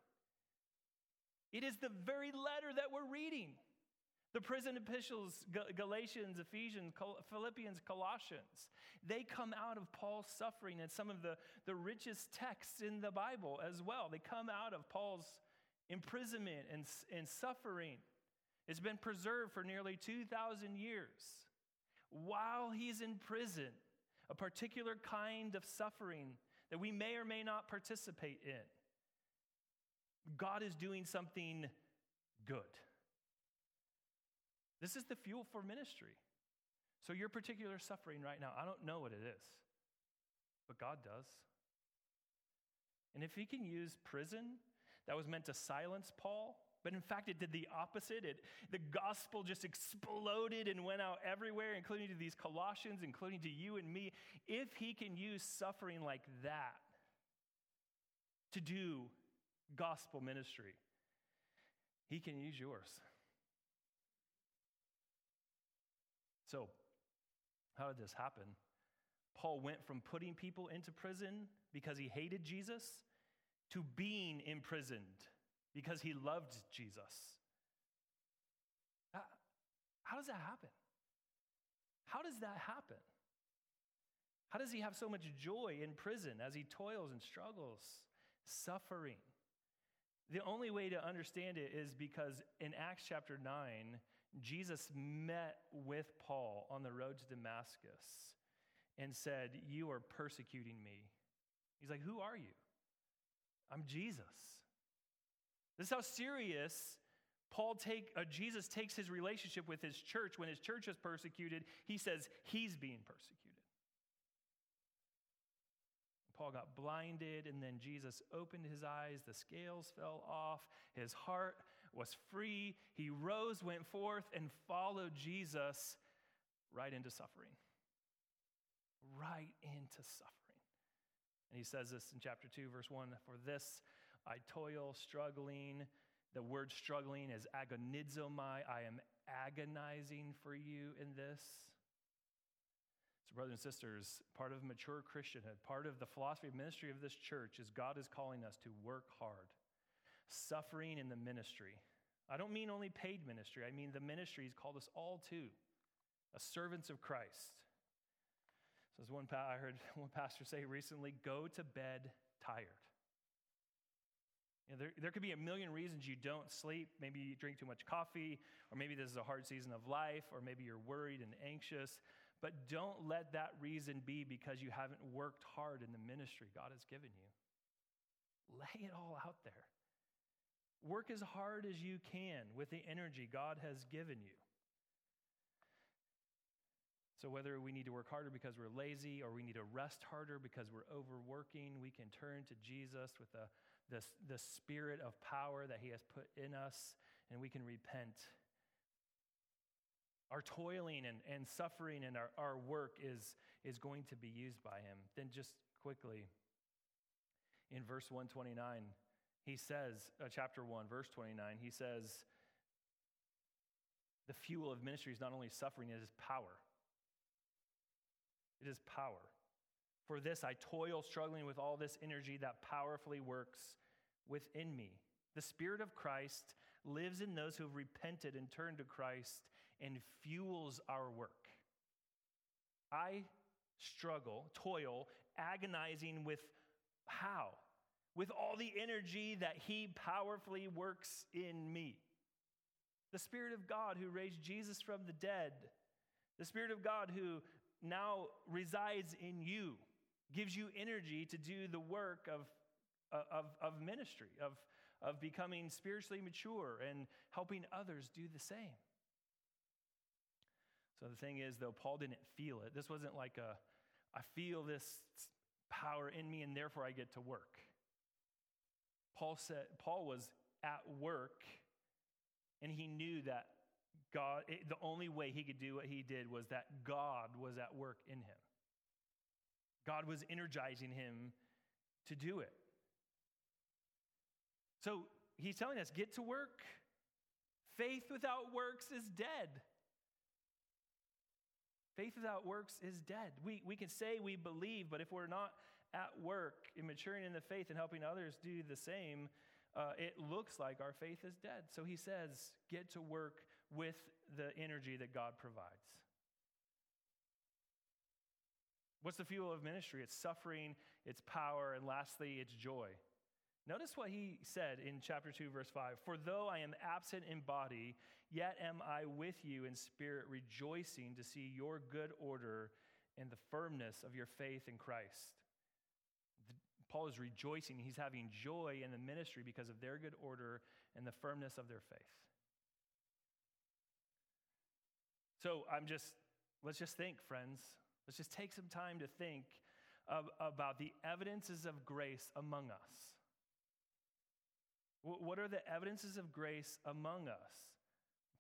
It 1.54 1.64
is 1.64 1.78
the 1.78 1.92
very 2.06 2.32
letter 2.32 2.74
that 2.76 2.92
we're 2.92 3.12
reading. 3.12 3.50
The 4.34 4.42
prison 4.42 4.78
epistles, 4.78 5.34
Galatians, 5.76 6.38
Ephesians, 6.40 6.94
Philippians, 7.30 7.80
Colossians, 7.86 8.70
they 9.06 9.24
come 9.24 9.54
out 9.58 9.78
of 9.78 9.92
Paul's 9.92 10.28
suffering 10.38 10.80
and 10.80 10.92
some 10.92 11.10
of 11.10 11.22
the, 11.22 11.36
the 11.66 11.76
richest 11.76 12.34
texts 12.34 12.82
in 12.82 13.02
the 13.02 13.12
Bible 13.12 13.60
as 13.68 13.82
well. 13.82 14.10
They 14.12 14.20
come 14.20 14.48
out 14.50 14.74
of 14.74 14.88
Paul's 14.90 15.26
imprisonment 15.90 16.68
and, 16.72 16.86
and 17.16 17.28
suffering. 17.28 17.98
It's 18.68 18.80
been 18.80 18.98
preserved 18.98 19.52
for 19.52 19.64
nearly 19.64 19.98
2,000 19.98 20.78
years. 20.78 21.10
While 22.12 22.72
he's 22.72 23.02
in 23.02 23.16
prison, 23.16 23.72
a 24.30 24.36
particular 24.36 24.98
kind 25.02 25.56
of 25.56 25.66
suffering 25.66 26.34
that 26.70 26.80
we 26.80 26.92
may 26.92 27.16
or 27.16 27.26
may 27.26 27.44
not 27.44 27.68
participate 27.68 28.40
in, 28.46 28.64
God 30.38 30.62
is 30.62 30.76
doing 30.76 31.06
something 31.06 31.66
good. 32.46 32.60
This 34.82 34.96
is 34.96 35.06
the 35.06 35.16
fuel 35.16 35.46
for 35.52 35.64
ministry. 35.64 36.16
So, 37.06 37.14
your 37.14 37.30
particular 37.30 37.80
suffering 37.80 38.22
right 38.22 38.40
now, 38.40 38.52
I 38.60 38.66
don't 38.66 38.86
know 38.86 39.00
what 39.00 39.12
it 39.12 39.24
is, 39.26 39.44
but 40.68 40.78
God 40.78 41.00
does. 41.04 41.26
And 43.16 43.24
if 43.24 43.34
He 43.36 43.46
can 43.46 43.66
use 43.66 43.98
prison 44.04 44.58
that 45.08 45.18
was 45.18 45.28
meant 45.28 45.46
to 45.46 45.54
silence 45.54 46.12
Paul, 46.16 46.58
but 46.84 46.94
in 46.94 47.02
fact, 47.02 47.30
it 47.30 47.40
did 47.40 47.52
the 47.52 47.68
opposite. 47.78 48.26
It, 48.26 48.40
the 48.72 48.80
gospel 48.80 49.44
just 49.44 49.64
exploded 49.64 50.68
and 50.68 50.84
went 50.84 51.02
out 51.02 51.20
everywhere, 51.30 51.76
including 51.78 52.08
to 52.08 52.16
these 52.16 52.36
Colossians, 52.36 53.02
including 53.04 53.40
to 53.42 53.50
you 53.50 53.78
and 53.78 53.92
me. 53.92 54.14
If 54.48 54.74
he 54.78 54.94
can 54.94 55.16
use 55.16 55.44
suffering 55.44 56.04
like 56.04 56.22
that 56.44 56.80
to 58.54 58.62
do 58.62 59.04
gospel 59.76 60.22
ministry, 60.22 60.74
he 62.10 62.20
can 62.20 62.38
use 62.38 62.60
yours. 62.60 62.88
So, 66.48 66.68
how 67.76 67.88
did 67.88 67.98
this 67.98 68.14
happen? 68.14 68.44
Paul 69.36 69.62
went 69.62 69.86
from 69.86 70.02
putting 70.02 70.34
people 70.34 70.68
into 70.68 70.92
prison 70.92 71.48
because 71.74 71.98
he 71.98 72.10
hated 72.14 72.44
Jesus 72.44 72.84
to 73.72 73.84
being 73.96 74.42
imprisoned 74.46 75.00
because 75.74 76.02
he 76.02 76.14
loved 76.14 76.56
Jesus. 76.72 77.36
How 80.12 80.18
does 80.18 80.28
that 80.28 80.42
happen? 80.46 80.70
How 82.06 82.22
does 82.22 82.38
that 82.42 82.58
happen? 82.68 83.00
How 84.50 84.60
does 84.60 84.74
he 84.74 84.82
have 84.82 84.98
so 84.98 85.08
much 85.08 85.22
joy 85.40 85.78
in 85.82 85.94
prison 85.94 86.34
as 86.46 86.54
he 86.54 86.66
toils 86.66 87.14
and 87.14 87.22
struggles, 87.22 87.80
suffering? 88.44 89.16
The 90.30 90.44
only 90.44 90.70
way 90.70 90.90
to 90.90 91.08
understand 91.08 91.58
it 91.58 91.72
is 91.74 91.94
because 91.94 92.42
in 92.60 92.74
Acts 92.74 93.04
chapter 93.08 93.40
9, 93.42 93.62
Jesus 94.42 94.90
met 94.94 95.60
with 95.72 96.08
Paul 96.28 96.68
on 96.70 96.84
the 96.84 96.92
road 96.92 97.18
to 97.20 97.34
Damascus 97.34 98.36
and 98.98 99.16
said, 99.16 99.52
You 99.66 99.92
are 99.92 100.02
persecuting 100.02 100.84
me. 100.84 101.08
He's 101.80 101.90
like, 101.90 102.02
Who 102.02 102.20
are 102.20 102.36
you? 102.36 102.52
I'm 103.72 103.84
Jesus. 103.88 104.61
This 105.82 105.88
is 105.88 105.96
how 105.96 106.02
serious 106.02 106.98
Paul 107.50 107.74
take 107.74 108.12
uh, 108.16 108.22
Jesus 108.30 108.68
takes 108.68 108.96
his 108.96 109.10
relationship 109.10 109.68
with 109.68 109.82
his 109.82 109.98
church 109.98 110.38
when 110.38 110.48
his 110.48 110.60
church 110.60 110.88
is 110.88 110.96
persecuted, 110.96 111.64
he 111.88 111.98
says 111.98 112.30
he's 112.44 112.76
being 112.76 113.00
persecuted. 113.08 113.58
Paul 116.38 116.52
got 116.52 116.76
blinded 116.76 117.48
and 117.48 117.64
then 117.64 117.80
Jesus 117.80 118.22
opened 118.32 118.68
his 118.70 118.84
eyes, 118.84 119.22
the 119.26 119.34
scales 119.34 119.92
fell 119.98 120.24
off, 120.30 120.60
his 120.96 121.14
heart 121.14 121.56
was 121.96 122.16
free. 122.32 122.76
He 122.94 123.10
rose, 123.10 123.64
went 123.64 123.88
forth 123.88 124.26
and 124.36 124.52
followed 124.68 125.16
Jesus 125.16 125.98
right 126.72 126.94
into 126.94 127.10
suffering. 127.10 127.50
Right 129.20 129.50
into 129.64 130.04
suffering. 130.04 130.62
And 131.50 131.58
he 131.58 131.64
says 131.64 131.90
this 131.90 132.06
in 132.14 132.20
chapter 132.20 132.48
2 132.56 132.70
verse 132.72 132.92
1, 132.92 133.08
for 133.26 133.34
this 133.44 133.82
I 134.28 134.36
toil 134.54 134.94
struggling 134.94 135.88
the 136.34 136.42
word 136.42 136.72
struggling 136.72 137.30
is 137.30 137.46
agonizomai. 137.52 138.64
I 138.64 138.88
am 138.88 139.02
agonizing 139.46 140.34
for 140.44 140.56
you 140.56 140.96
in 141.00 141.16
this. 141.16 141.42
So, 143.28 143.36
brothers 143.36 143.52
and 143.52 143.60
sisters, 143.60 144.22
part 144.38 144.54
of 144.54 144.64
mature 144.64 145.04
Christianhood, 145.04 145.60
part 145.68 145.86
of 145.86 146.00
the 146.00 146.06
philosophy 146.06 146.48
of 146.48 146.56
ministry 146.56 146.90
of 146.90 147.02
this 147.02 147.14
church 147.14 147.60
is 147.60 147.70
God 147.70 147.98
is 147.98 148.08
calling 148.08 148.44
us 148.44 148.58
to 148.64 148.70
work 148.84 149.06
hard, 149.20 149.52
suffering 150.30 150.98
in 150.98 151.10
the 151.10 151.18
ministry. 151.18 151.76
I 152.30 152.38
don't 152.38 152.54
mean 152.54 152.70
only 152.70 152.90
paid 152.90 153.28
ministry, 153.28 153.64
I 153.68 153.76
mean 153.76 153.92
the 153.94 154.00
ministry 154.00 154.46
He's 154.46 154.54
called 154.54 154.78
us 154.78 154.88
all 154.96 155.22
to, 155.30 155.48
as 156.36 156.44
servants 156.44 156.90
of 156.90 157.02
Christ. 157.02 157.60
So, 158.96 159.04
as 159.04 159.12
one 159.12 159.26
pa- 159.26 159.52
I 159.54 159.58
heard 159.58 159.76
one 159.96 160.10
pastor 160.16 160.46
say 160.46 160.64
recently, 160.64 161.14
go 161.26 161.48
to 161.56 161.64
bed 161.64 162.12
tired. 162.46 162.68
You 164.68 164.76
know, 164.76 164.80
there, 164.80 164.94
there 165.02 165.12
could 165.12 165.22
be 165.22 165.32
a 165.32 165.38
million 165.38 165.72
reasons 165.72 166.08
you 166.08 166.16
don't 166.16 166.52
sleep. 166.52 166.90
Maybe 167.02 167.20
you 167.20 167.36
drink 167.36 167.60
too 167.60 167.66
much 167.66 167.86
coffee, 167.86 168.40
or 168.72 168.78
maybe 168.78 168.96
this 168.96 169.10
is 169.10 169.18
a 169.18 169.24
hard 169.24 169.46
season 169.46 169.72
of 169.72 169.88
life, 169.88 170.24
or 170.32 170.42
maybe 170.42 170.64
you're 170.64 170.82
worried 170.86 171.22
and 171.22 171.34
anxious. 171.46 172.00
But 172.42 172.54
don't 172.70 173.08
let 173.08 173.34
that 173.34 173.52
reason 173.60 174.02
be 174.06 174.24
because 174.24 174.62
you 174.62 174.70
haven't 174.72 175.00
worked 175.14 175.44
hard 175.56 175.82
in 175.86 175.92
the 175.92 176.02
ministry 176.02 176.48
God 176.56 176.72
has 176.74 176.86
given 176.90 177.10
you. 177.14 177.30
Lay 178.60 178.88
it 178.88 178.92
all 178.96 179.18
out 179.26 179.36
there. 179.44 179.70
Work 180.84 181.12
as 181.14 181.22
hard 181.22 181.66
as 181.70 181.78
you 181.78 182.00
can 182.12 182.50
with 182.56 182.70
the 182.72 182.82
energy 182.90 183.30
God 183.32 183.58
has 183.62 183.86
given 183.92 184.18
you. 184.20 184.34
So, 187.22 187.30
whether 187.30 187.62
we 187.62 187.72
need 187.72 187.86
to 187.86 187.94
work 187.94 188.10
harder 188.10 188.34
because 188.34 188.58
we're 188.58 188.74
lazy 188.74 189.22
or 189.22 189.30
we 189.30 189.44
need 189.46 189.54
to 189.54 189.68
rest 189.70 190.02
harder 190.10 190.42
because 190.42 190.74
we're 190.74 190.90
overworking, 190.90 191.78
we 191.78 191.94
can 191.94 192.10
turn 192.10 192.50
to 192.50 192.58
Jesus 192.66 193.14
with 193.22 193.30
a 193.38 193.46
this, 193.92 194.08
the 194.28 194.38
spirit 194.38 195.00
of 195.06 195.14
power 195.22 195.66
that 195.68 195.80
He 195.82 195.90
has 195.90 196.02
put 196.16 196.26
in 196.36 196.54
us, 196.54 196.96
and 197.32 197.40
we 197.40 197.50
can 197.50 197.64
repent. 197.64 198.16
Our 200.32 200.42
toiling 200.42 201.04
and, 201.06 201.18
and 201.32 201.48
suffering 201.48 202.04
and 202.04 202.16
our, 202.16 202.32
our 202.38 202.58
work 202.58 202.96
is, 203.04 203.36
is 203.66 203.78
going 203.78 204.06
to 204.10 204.16
be 204.16 204.30
used 204.30 204.64
by 204.64 204.78
Him. 204.78 204.98
Then, 205.16 205.28
just 205.34 205.52
quickly, 205.84 206.30
in 207.76 207.84
verse 207.84 208.10
129, 208.10 208.82
he 209.44 209.58
says, 209.58 210.10
uh, 210.24 210.28
chapter 210.30 210.64
1, 210.64 210.86
verse 210.88 211.08
29, 211.14 211.44
he 211.60 211.70
says, 211.70 212.26
the 214.28 214.34
fuel 214.34 214.72
of 214.72 214.84
ministry 214.84 215.14
is 215.14 215.20
not 215.20 215.34
only 215.34 215.50
suffering, 215.50 215.90
it 215.90 216.02
is 216.04 216.14
power. 216.20 216.62
It 218.62 218.70
is 218.70 218.80
power. 218.96 219.20
For 220.12 220.20
this, 220.20 220.44
I 220.44 220.56
toil, 220.70 221.02
struggling 221.04 221.46
with 221.46 221.58
all 221.58 221.78
this 221.78 221.98
energy 222.04 222.38
that 222.42 222.62
powerfully 222.70 223.22
works 223.22 223.62
within 224.28 224.76
me. 224.76 224.92
The 225.36 225.42
Spirit 225.42 225.80
of 225.80 225.96
Christ 225.96 226.54
lives 226.84 227.22
in 227.22 227.34
those 227.34 227.56
who 227.56 227.64
have 227.64 227.76
repented 227.76 228.36
and 228.36 228.52
turned 228.52 228.80
to 228.80 228.84
Christ 228.84 229.48
and 229.80 230.00
fuels 230.22 230.82
our 230.90 231.10
work. 231.10 231.32
I 232.92 233.24
struggle, 233.80 234.48
toil, 234.54 235.08
agonizing 235.38 236.26
with 236.26 236.40
how? 237.06 237.52
With 238.14 238.32
all 238.32 238.58
the 238.58 238.74
energy 238.84 239.38
that 239.40 239.56
He 239.66 239.94
powerfully 239.96 240.68
works 240.68 241.24
in 241.34 241.72
me. 241.72 241.96
The 243.14 243.20
Spirit 243.20 243.54
of 243.54 243.66
God 243.66 243.96
who 243.98 244.10
raised 244.10 244.44
Jesus 244.44 244.82
from 244.82 245.00
the 245.08 245.14
dead, 245.14 245.54
the 246.38 246.46
Spirit 246.46 246.72
of 246.72 246.84
God 246.84 247.14
who 247.16 247.38
now 247.82 248.26
resides 248.52 249.16
in 249.22 249.42
you, 249.42 249.76
gives 250.34 250.56
you 250.56 250.68
energy 250.80 251.26
to 251.32 251.38
do 251.38 251.68
the 251.72 251.80
work 251.80 252.28
of 252.34 252.42
uh, 253.14 253.24
of, 253.32 253.46
of 253.62 253.74
ministry, 253.82 254.30
of, 254.42 254.54
of 255.02 255.20
becoming 255.20 255.70
spiritually 255.70 256.22
mature 256.24 256.80
and 256.90 257.08
helping 257.32 257.66
others 257.78 258.10
do 258.16 258.24
the 258.34 258.40
same. 258.40 258.80
So 261.00 261.08
the 261.10 261.16
thing 261.16 261.40
is, 261.40 261.58
though, 261.58 261.74
Paul 261.74 261.98
didn't 261.98 262.24
feel 262.38 262.62
it. 262.66 262.74
This 262.76 262.88
wasn't 262.88 263.16
like 263.16 263.38
a, 263.38 263.58
I 264.18 264.22
feel 264.36 264.64
this 264.64 265.02
power 265.70 266.10
in 266.10 266.30
me 266.30 266.42
and 266.42 266.56
therefore 266.56 266.86
I 266.86 266.92
get 266.92 267.12
to 267.14 267.22
work. 267.22 267.58
Paul 269.18 269.38
said, 269.38 269.66
Paul 269.84 270.06
was 270.06 270.30
at 270.64 270.82
work 271.00 271.44
and 272.62 272.72
he 272.72 272.88
knew 272.88 273.24
that 273.24 273.48
God, 274.14 274.44
it, 274.48 274.70
the 274.70 274.76
only 274.82 275.10
way 275.10 275.32
he 275.34 275.44
could 275.44 275.60
do 275.60 275.76
what 275.76 275.86
he 275.86 276.04
did 276.08 276.30
was 276.30 276.48
that 276.50 276.66
God 276.86 277.30
was 277.40 277.58
at 277.58 277.76
work 277.76 277.98
in 278.08 278.18
him. 278.18 278.38
God 279.86 280.08
was 280.08 280.24
energizing 280.30 280.92
him 280.92 281.34
to 282.08 282.16
do 282.16 282.40
it. 282.40 282.52
So 284.84 285.02
he's 285.38 285.56
telling 285.56 285.78
us 285.78 285.92
get 285.96 286.14
to 286.16 286.22
work. 286.22 286.60
Faith 287.78 288.04
without 288.12 288.54
works 288.54 288.88
is 288.96 289.08
dead. 289.10 289.50
Faith 291.96 292.14
without 292.16 292.46
works 292.46 292.80
is 292.82 293.00
dead. 293.00 293.32
We, 293.44 293.62
we 293.66 293.76
can 293.76 293.90
say 293.90 294.20
we 294.22 294.36
believe, 294.36 294.88
but 294.90 295.02
if 295.02 295.12
we're 295.12 295.28
not 295.28 295.52
at 295.94 296.10
work 296.22 296.56
in 296.76 296.88
maturing 296.88 297.26
in 297.26 297.34
the 297.34 297.42
faith 297.42 297.70
and 297.70 297.78
helping 297.78 298.04
others 298.04 298.38
do 298.42 298.64
the 298.68 298.76
same, 298.76 299.30
uh, 299.76 299.92
it 299.98 300.14
looks 300.18 300.60
like 300.60 300.80
our 300.82 300.94
faith 301.00 301.20
is 301.26 301.36
dead. 301.38 301.64
So 301.70 301.84
he 301.84 301.96
says, 301.96 302.54
get 302.70 302.92
to 302.94 303.02
work 303.02 303.42
with 303.74 303.96
the 304.36 304.58
energy 304.58 304.98
that 304.98 305.14
God 305.14 305.34
provides. 305.40 305.68
What's 309.02 309.18
the 309.18 309.26
fuel 309.26 309.52
of 309.52 309.64
ministry? 309.64 310.02
It's 310.04 310.16
suffering, 310.16 310.76
it's 311.06 311.22
power, 311.26 311.74
and 311.76 311.86
lastly, 311.88 312.38
it's 312.40 312.54
joy. 312.54 312.88
Notice 313.68 313.92
what 313.96 314.10
he 314.10 314.38
said 314.44 314.78
in 314.86 314.96
chapter 315.02 315.32
2, 315.32 315.50
verse 315.50 315.70
5 315.74 315.94
For 316.04 316.18
though 316.18 316.48
I 316.52 316.60
am 316.60 316.74
absent 316.84 317.24
in 317.30 317.42
body, 317.42 317.96
yet 318.32 318.58
am 318.64 318.82
I 318.88 319.06
with 319.06 319.36
you 319.44 319.66
in 319.66 319.76
spirit, 319.76 320.26
rejoicing 320.30 321.16
to 321.18 321.24
see 321.24 321.52
your 321.56 321.82
good 321.92 322.12
order 322.20 322.72
and 323.20 323.30
the 323.30 323.38
firmness 323.50 324.04
of 324.06 324.16
your 324.16 324.28
faith 324.38 324.68
in 324.68 324.78
Christ. 324.78 325.34
The, 326.48 326.54
Paul 326.92 327.08
is 327.08 327.20
rejoicing. 327.20 327.78
He's 327.80 327.98
having 327.98 328.30
joy 328.32 328.82
in 328.84 328.92
the 328.92 328.98
ministry 328.98 329.44
because 329.46 329.70
of 329.70 329.80
their 329.82 329.98
good 329.98 330.14
order 330.22 330.62
and 330.96 331.06
the 331.06 331.12
firmness 331.12 331.58
of 331.58 331.68
their 331.68 331.82
faith. 331.90 332.00
So 335.42 335.66
I'm 335.72 335.88
just, 335.88 336.06
let's 336.64 336.78
just 336.78 336.98
think, 336.98 337.18
friends. 337.28 337.62
Let's 338.12 338.18
just 338.18 338.34
take 338.34 338.52
some 338.52 338.68
time 338.70 339.00
to 339.00 339.08
think 339.08 339.46
of, 340.06 340.26
about 340.42 340.78
the 340.78 340.92
evidences 341.02 341.66
of 341.66 341.86
grace 341.86 342.30
among 342.36 342.66
us. 342.66 342.98
What 345.02 345.40
are 345.40 345.48
the 345.48 345.66
evidences 345.74 346.18
of 346.18 346.34
grace 346.34 346.78
among 346.86 347.30
us? 347.30 347.72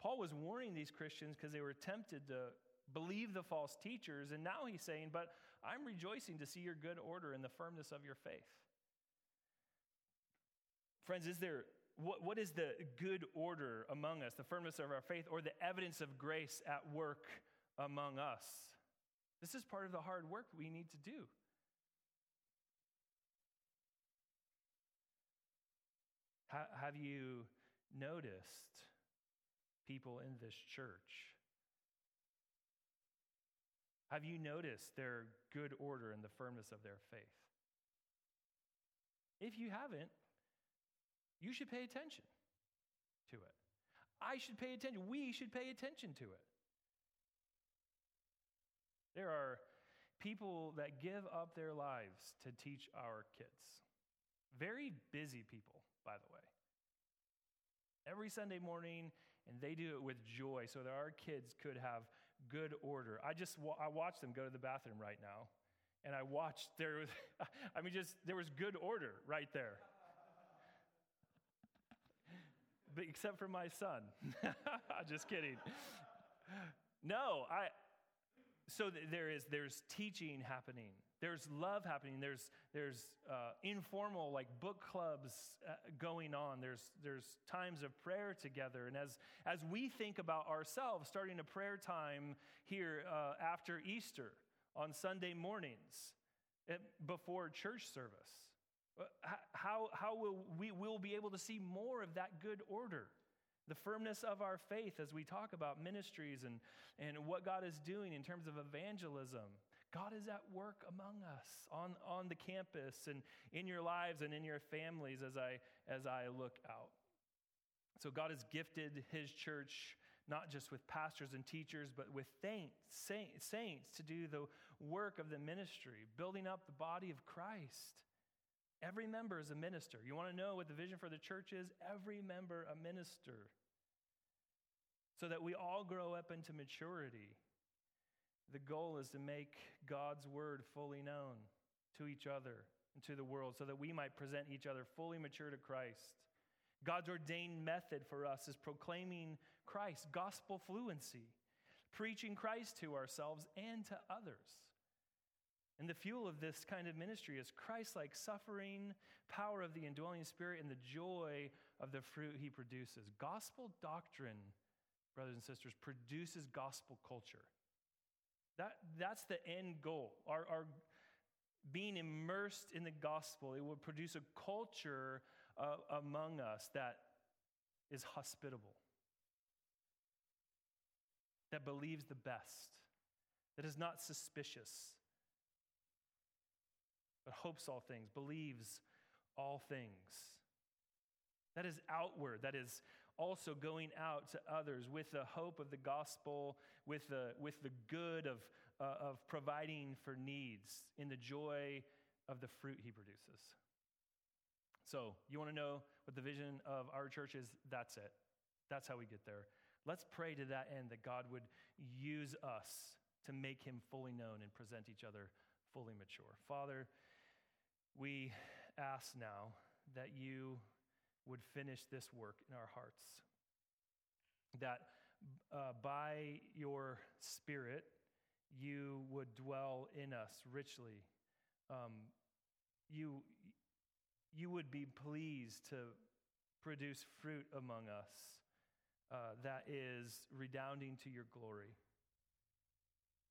Paul 0.01 0.19
was 0.19 0.33
warning 0.33 0.73
these 0.73 0.91
Christians 0.91 1.37
because 1.37 1.53
they 1.53 1.61
were 1.61 1.71
tempted 1.71 2.27
to 2.27 2.47
believe 2.93 3.33
the 3.33 3.43
false 3.43 3.77
teachers, 3.81 4.31
and 4.33 4.43
now 4.43 4.65
he's 4.69 4.81
saying, 4.81 5.11
But 5.13 5.27
I'm 5.63 5.85
rejoicing 5.85 6.37
to 6.39 6.45
see 6.45 6.59
your 6.59 6.75
good 6.75 6.97
order 6.99 7.31
and 7.31 7.41
the 7.41 7.47
firmness 7.47 7.93
of 7.93 8.03
your 8.03 8.15
faith. 8.15 8.43
Friends, 11.05 11.27
is 11.27 11.37
there 11.37 11.63
what, 11.95 12.21
what 12.21 12.37
is 12.37 12.51
the 12.51 12.71
good 12.99 13.23
order 13.33 13.85
among 13.89 14.21
us, 14.21 14.33
the 14.35 14.43
firmness 14.43 14.79
of 14.79 14.91
our 14.91 15.01
faith, 15.07 15.27
or 15.31 15.39
the 15.39 15.53
evidence 15.65 16.01
of 16.01 16.17
grace 16.17 16.61
at 16.67 16.81
work 16.93 17.23
among 17.79 18.19
us? 18.19 18.43
This 19.41 19.55
is 19.55 19.63
part 19.63 19.85
of 19.85 19.91
the 19.91 20.01
hard 20.01 20.29
work 20.29 20.45
we 20.57 20.69
need 20.69 20.89
to 20.91 20.97
do. 20.97 21.27
have 26.81 26.97
you 26.97 27.45
noticed 27.97 28.83
people 29.87 30.19
in 30.19 30.35
this 30.41 30.53
church? 30.75 31.31
Have 34.11 34.25
you 34.25 34.37
noticed 34.37 34.95
their 34.97 35.27
good 35.53 35.71
order 35.79 36.11
and 36.11 36.21
the 36.21 36.33
firmness 36.37 36.71
of 36.73 36.83
their 36.83 36.99
faith? 37.09 37.21
If 39.39 39.57
you 39.57 39.69
haven't, 39.69 40.11
you 41.39 41.53
should 41.53 41.71
pay 41.71 41.83
attention 41.83 42.25
to 43.31 43.37
it. 43.37 43.55
I 44.21 44.37
should 44.37 44.59
pay 44.59 44.73
attention. 44.73 45.07
We 45.07 45.31
should 45.31 45.51
pay 45.51 45.71
attention 45.71 46.13
to 46.19 46.25
it. 46.25 46.50
There 49.15 49.29
are 49.29 49.59
people 50.19 50.73
that 50.77 51.01
give 51.01 51.25
up 51.33 51.55
their 51.55 51.73
lives 51.73 52.35
to 52.43 52.51
teach 52.63 52.89
our 52.95 53.25
kids. 53.37 53.83
Very 54.59 54.93
busy 55.11 55.43
people 55.49 55.81
by 56.05 56.13
the 56.13 56.33
way. 56.33 56.41
every 58.09 58.29
Sunday 58.29 58.59
morning, 58.59 59.11
and 59.47 59.61
they 59.61 59.75
do 59.75 59.95
it 59.95 60.03
with 60.03 60.17
joy 60.25 60.65
so 60.67 60.79
that 60.79 60.89
our 60.89 61.11
kids 61.11 61.55
could 61.61 61.77
have 61.77 62.03
good 62.49 62.73
order. 62.81 63.19
I 63.25 63.33
just 63.33 63.57
I 63.79 63.87
watched 63.87 64.21
them 64.21 64.31
go 64.35 64.45
to 64.45 64.49
the 64.49 64.59
bathroom 64.59 64.97
right 64.99 65.19
now, 65.21 65.47
and 66.03 66.15
I 66.15 66.23
watched 66.23 66.69
there 66.77 66.95
was, 66.99 67.09
I 67.75 67.81
mean, 67.81 67.93
just 67.93 68.15
there 68.25 68.35
was 68.35 68.49
good 68.49 68.75
order 68.81 69.13
right 69.27 69.49
there. 69.53 69.77
But 72.93 73.05
except 73.07 73.39
for 73.39 73.47
my 73.47 73.69
son. 73.69 74.01
just 75.09 75.29
kidding. 75.29 75.55
No, 77.03 77.45
I 77.49 77.67
so 78.67 78.89
there 79.11 79.29
is 79.29 79.45
there's 79.51 79.83
teaching 79.89 80.41
happening. 80.47 80.91
There's 81.19 81.47
love 81.51 81.85
happening. 81.85 82.19
There's 82.19 82.51
there's 82.73 83.07
uh, 83.29 83.51
informal 83.63 84.31
like 84.31 84.47
book 84.59 84.81
clubs 84.81 85.33
uh, 85.67 85.73
going 85.99 86.33
on. 86.33 86.61
There's 86.61 86.81
there's 87.03 87.25
times 87.49 87.83
of 87.83 87.91
prayer 88.03 88.35
together. 88.39 88.87
And 88.87 88.97
as 88.97 89.17
as 89.45 89.59
we 89.69 89.89
think 89.89 90.19
about 90.19 90.47
ourselves 90.47 91.09
starting 91.09 91.39
a 91.39 91.43
prayer 91.43 91.77
time 91.77 92.35
here 92.65 93.03
uh, 93.11 93.33
after 93.41 93.81
easter 93.85 94.31
on 94.75 94.93
sunday 94.93 95.33
mornings 95.33 96.13
eh, 96.69 96.75
before 97.05 97.49
church 97.49 97.87
service 97.93 98.47
uh, 98.99 99.03
how 99.53 99.89
how 99.93 100.15
will 100.15 100.45
we 100.57 100.71
will 100.71 100.99
be 100.99 101.15
able 101.15 101.29
to 101.29 101.37
see 101.37 101.59
more 101.59 102.01
of 102.01 102.13
that 102.15 102.39
good 102.41 102.61
order 102.67 103.07
the 103.67 103.75
firmness 103.75 104.23
of 104.23 104.41
our 104.41 104.59
faith 104.69 104.99
as 104.99 105.13
we 105.13 105.23
talk 105.23 105.53
about 105.53 105.83
ministries 105.83 106.43
and, 106.43 106.59
and 106.99 107.25
what 107.25 107.45
God 107.45 107.63
is 107.65 107.79
doing 107.79 108.13
in 108.13 108.23
terms 108.23 108.47
of 108.47 108.53
evangelism. 108.57 109.49
God 109.93 110.13
is 110.17 110.27
at 110.27 110.41
work 110.53 110.85
among 110.87 111.21
us 111.23 111.67
on, 111.71 111.95
on 112.07 112.29
the 112.29 112.35
campus 112.35 113.07
and 113.07 113.21
in 113.51 113.67
your 113.67 113.81
lives 113.81 114.21
and 114.21 114.33
in 114.33 114.43
your 114.43 114.61
families 114.71 115.19
as 115.25 115.35
I, 115.35 115.59
as 115.93 116.05
I 116.05 116.27
look 116.27 116.55
out. 116.69 116.89
So, 117.99 118.09
God 118.09 118.31
has 118.31 118.45
gifted 118.51 119.03
His 119.11 119.29
church 119.31 119.97
not 120.29 120.49
just 120.49 120.71
with 120.71 120.85
pastors 120.87 121.33
and 121.33 121.45
teachers, 121.45 121.89
but 121.95 122.11
with 122.13 122.25
saints, 122.41 122.73
saints 123.39 123.89
to 123.97 124.03
do 124.03 124.27
the 124.27 124.47
work 124.79 125.19
of 125.19 125.29
the 125.29 125.37
ministry, 125.37 126.07
building 126.17 126.47
up 126.47 126.65
the 126.65 126.71
body 126.71 127.11
of 127.11 127.25
Christ. 127.25 127.99
Every 128.83 129.05
member 129.05 129.39
is 129.39 129.51
a 129.51 129.55
minister. 129.55 129.99
You 130.03 130.15
want 130.15 130.31
to 130.31 130.35
know 130.35 130.55
what 130.55 130.67
the 130.67 130.73
vision 130.73 130.97
for 130.97 131.09
the 131.09 131.17
church 131.17 131.53
is? 131.53 131.71
Every 131.93 132.21
member 132.21 132.65
a 132.71 132.75
minister. 132.75 133.49
So 135.19 135.27
that 135.27 135.43
we 135.43 135.53
all 135.53 135.83
grow 135.83 136.13
up 136.13 136.31
into 136.33 136.51
maturity. 136.51 137.35
The 138.51 138.59
goal 138.59 138.97
is 138.97 139.09
to 139.09 139.19
make 139.19 139.53
God's 139.87 140.27
word 140.27 140.63
fully 140.73 141.01
known 141.01 141.37
to 141.97 142.07
each 142.07 142.25
other 142.25 142.65
and 142.95 143.03
to 143.03 143.15
the 143.15 143.23
world 143.23 143.55
so 143.57 143.65
that 143.65 143.79
we 143.79 143.93
might 143.93 144.17
present 144.17 144.47
each 144.51 144.65
other 144.65 144.85
fully 144.95 145.19
mature 145.19 145.51
to 145.51 145.57
Christ. 145.57 146.17
God's 146.83 147.09
ordained 147.09 147.63
method 147.63 148.01
for 148.09 148.25
us 148.25 148.47
is 148.47 148.57
proclaiming 148.57 149.37
Christ, 149.65 150.07
gospel 150.11 150.59
fluency, 150.65 151.29
preaching 151.91 152.33
Christ 152.35 152.77
to 152.81 152.95
ourselves 152.95 153.45
and 153.55 153.85
to 153.85 153.97
others. 154.09 154.57
And 155.81 155.89
the 155.89 155.95
fuel 155.95 156.27
of 156.27 156.39
this 156.39 156.63
kind 156.63 156.87
of 156.87 156.95
ministry 156.95 157.39
is 157.39 157.51
Christ 157.57 157.95
like 157.95 158.13
suffering, 158.13 158.93
power 159.31 159.63
of 159.63 159.73
the 159.73 159.87
indwelling 159.87 160.23
spirit, 160.23 160.59
and 160.61 160.69
the 160.69 160.75
joy 160.75 161.49
of 161.79 161.91
the 161.91 162.03
fruit 162.03 162.35
he 162.39 162.51
produces. 162.51 163.09
Gospel 163.17 163.71
doctrine, 163.81 164.53
brothers 165.15 165.33
and 165.33 165.43
sisters, 165.43 165.73
produces 165.81 166.45
gospel 166.53 166.99
culture. 167.07 167.41
That, 168.59 168.73
that's 168.99 169.23
the 169.23 169.39
end 169.47 169.81
goal. 169.81 170.11
Our, 170.27 170.45
our 170.51 170.65
being 171.71 171.97
immersed 171.97 172.67
in 172.71 172.83
the 172.83 172.91
gospel, 172.91 173.55
it 173.55 173.65
will 173.65 173.75
produce 173.75 174.13
a 174.13 174.21
culture 174.45 175.23
uh, 175.59 175.77
among 175.97 176.39
us 176.39 176.69
that 176.75 176.97
is 177.89 178.03
hospitable, 178.03 178.75
that 181.51 181.65
believes 181.65 182.05
the 182.05 182.13
best, 182.13 182.69
that 183.55 183.65
is 183.65 183.79
not 183.79 183.99
suspicious 183.99 184.93
but 187.25 187.33
hopes 187.33 187.67
all 187.67 187.83
things, 187.87 188.09
believes 188.13 188.81
all 189.37 189.63
things. 189.69 190.35
That 191.55 191.65
is 191.65 191.79
outward, 191.89 192.39
that 192.43 192.55
is 192.55 192.81
also 193.17 193.53
going 193.53 193.89
out 193.99 194.29
to 194.31 194.39
others 194.51 194.87
with 194.89 195.11
the 195.11 195.25
hope 195.25 195.59
of 195.59 195.69
the 195.69 195.77
gospel, 195.77 196.57
with 196.85 197.07
the, 197.09 197.33
with 197.39 197.61
the 197.61 197.71
good 197.89 198.25
of, 198.25 198.37
uh, 198.79 198.95
of 199.01 199.27
providing 199.27 199.95
for 200.03 200.15
needs, 200.15 200.83
in 200.97 201.09
the 201.09 201.17
joy 201.17 201.83
of 202.29 202.39
the 202.39 202.47
fruit 202.61 202.77
he 202.83 202.91
produces. 202.91 203.57
So, 204.85 205.13
you 205.29 205.37
want 205.39 205.51
to 205.51 205.55
know 205.55 205.81
what 206.05 206.15
the 206.15 206.21
vision 206.21 206.59
of 206.65 206.87
our 206.93 207.07
church 207.07 207.35
is? 207.35 207.47
That's 207.69 207.97
it. 207.97 208.11
That's 208.69 208.87
how 208.87 208.97
we 208.97 209.05
get 209.05 209.25
there. 209.25 209.47
Let's 209.85 210.05
pray 210.11 210.33
to 210.35 210.45
that 210.45 210.67
end 210.77 210.89
that 210.89 211.03
God 211.03 211.25
would 211.31 211.43
use 211.77 212.35
us 212.43 212.97
to 213.25 213.33
make 213.33 213.63
him 213.63 213.81
fully 213.91 214.11
known 214.11 214.41
and 214.41 214.53
present 214.53 214.85
each 214.89 215.03
other 215.03 215.29
fully 215.73 215.93
mature. 215.97 216.35
Father, 216.47 216.87
we 217.97 218.33
ask 218.77 219.11
now 219.19 219.53
that 219.95 220.09
you 220.15 220.57
would 221.25 221.41
finish 221.53 221.81
this 221.91 222.09
work 222.13 222.35
in 222.49 222.55
our 222.55 222.69
hearts, 222.73 223.21
that 224.59 224.79
uh, 225.53 225.73
by 225.83 226.39
your 226.55 226.97
Spirit, 227.19 227.83
you 228.59 229.01
would 229.09 229.33
dwell 229.35 229.87
in 229.95 230.13
us 230.13 230.31
richly. 230.51 231.03
Um, 231.69 231.91
you, 232.89 233.21
you 234.35 234.49
would 234.49 234.71
be 234.71 234.85
pleased 234.85 235.69
to 235.69 235.75
produce 236.63 237.05
fruit 237.21 237.45
among 237.57 237.87
us 237.87 238.41
uh, 239.11 239.35
that 239.43 239.63
is 239.67 240.23
redounding 240.35 240.97
to 241.03 241.09
your 241.09 241.25
glory. 241.33 241.75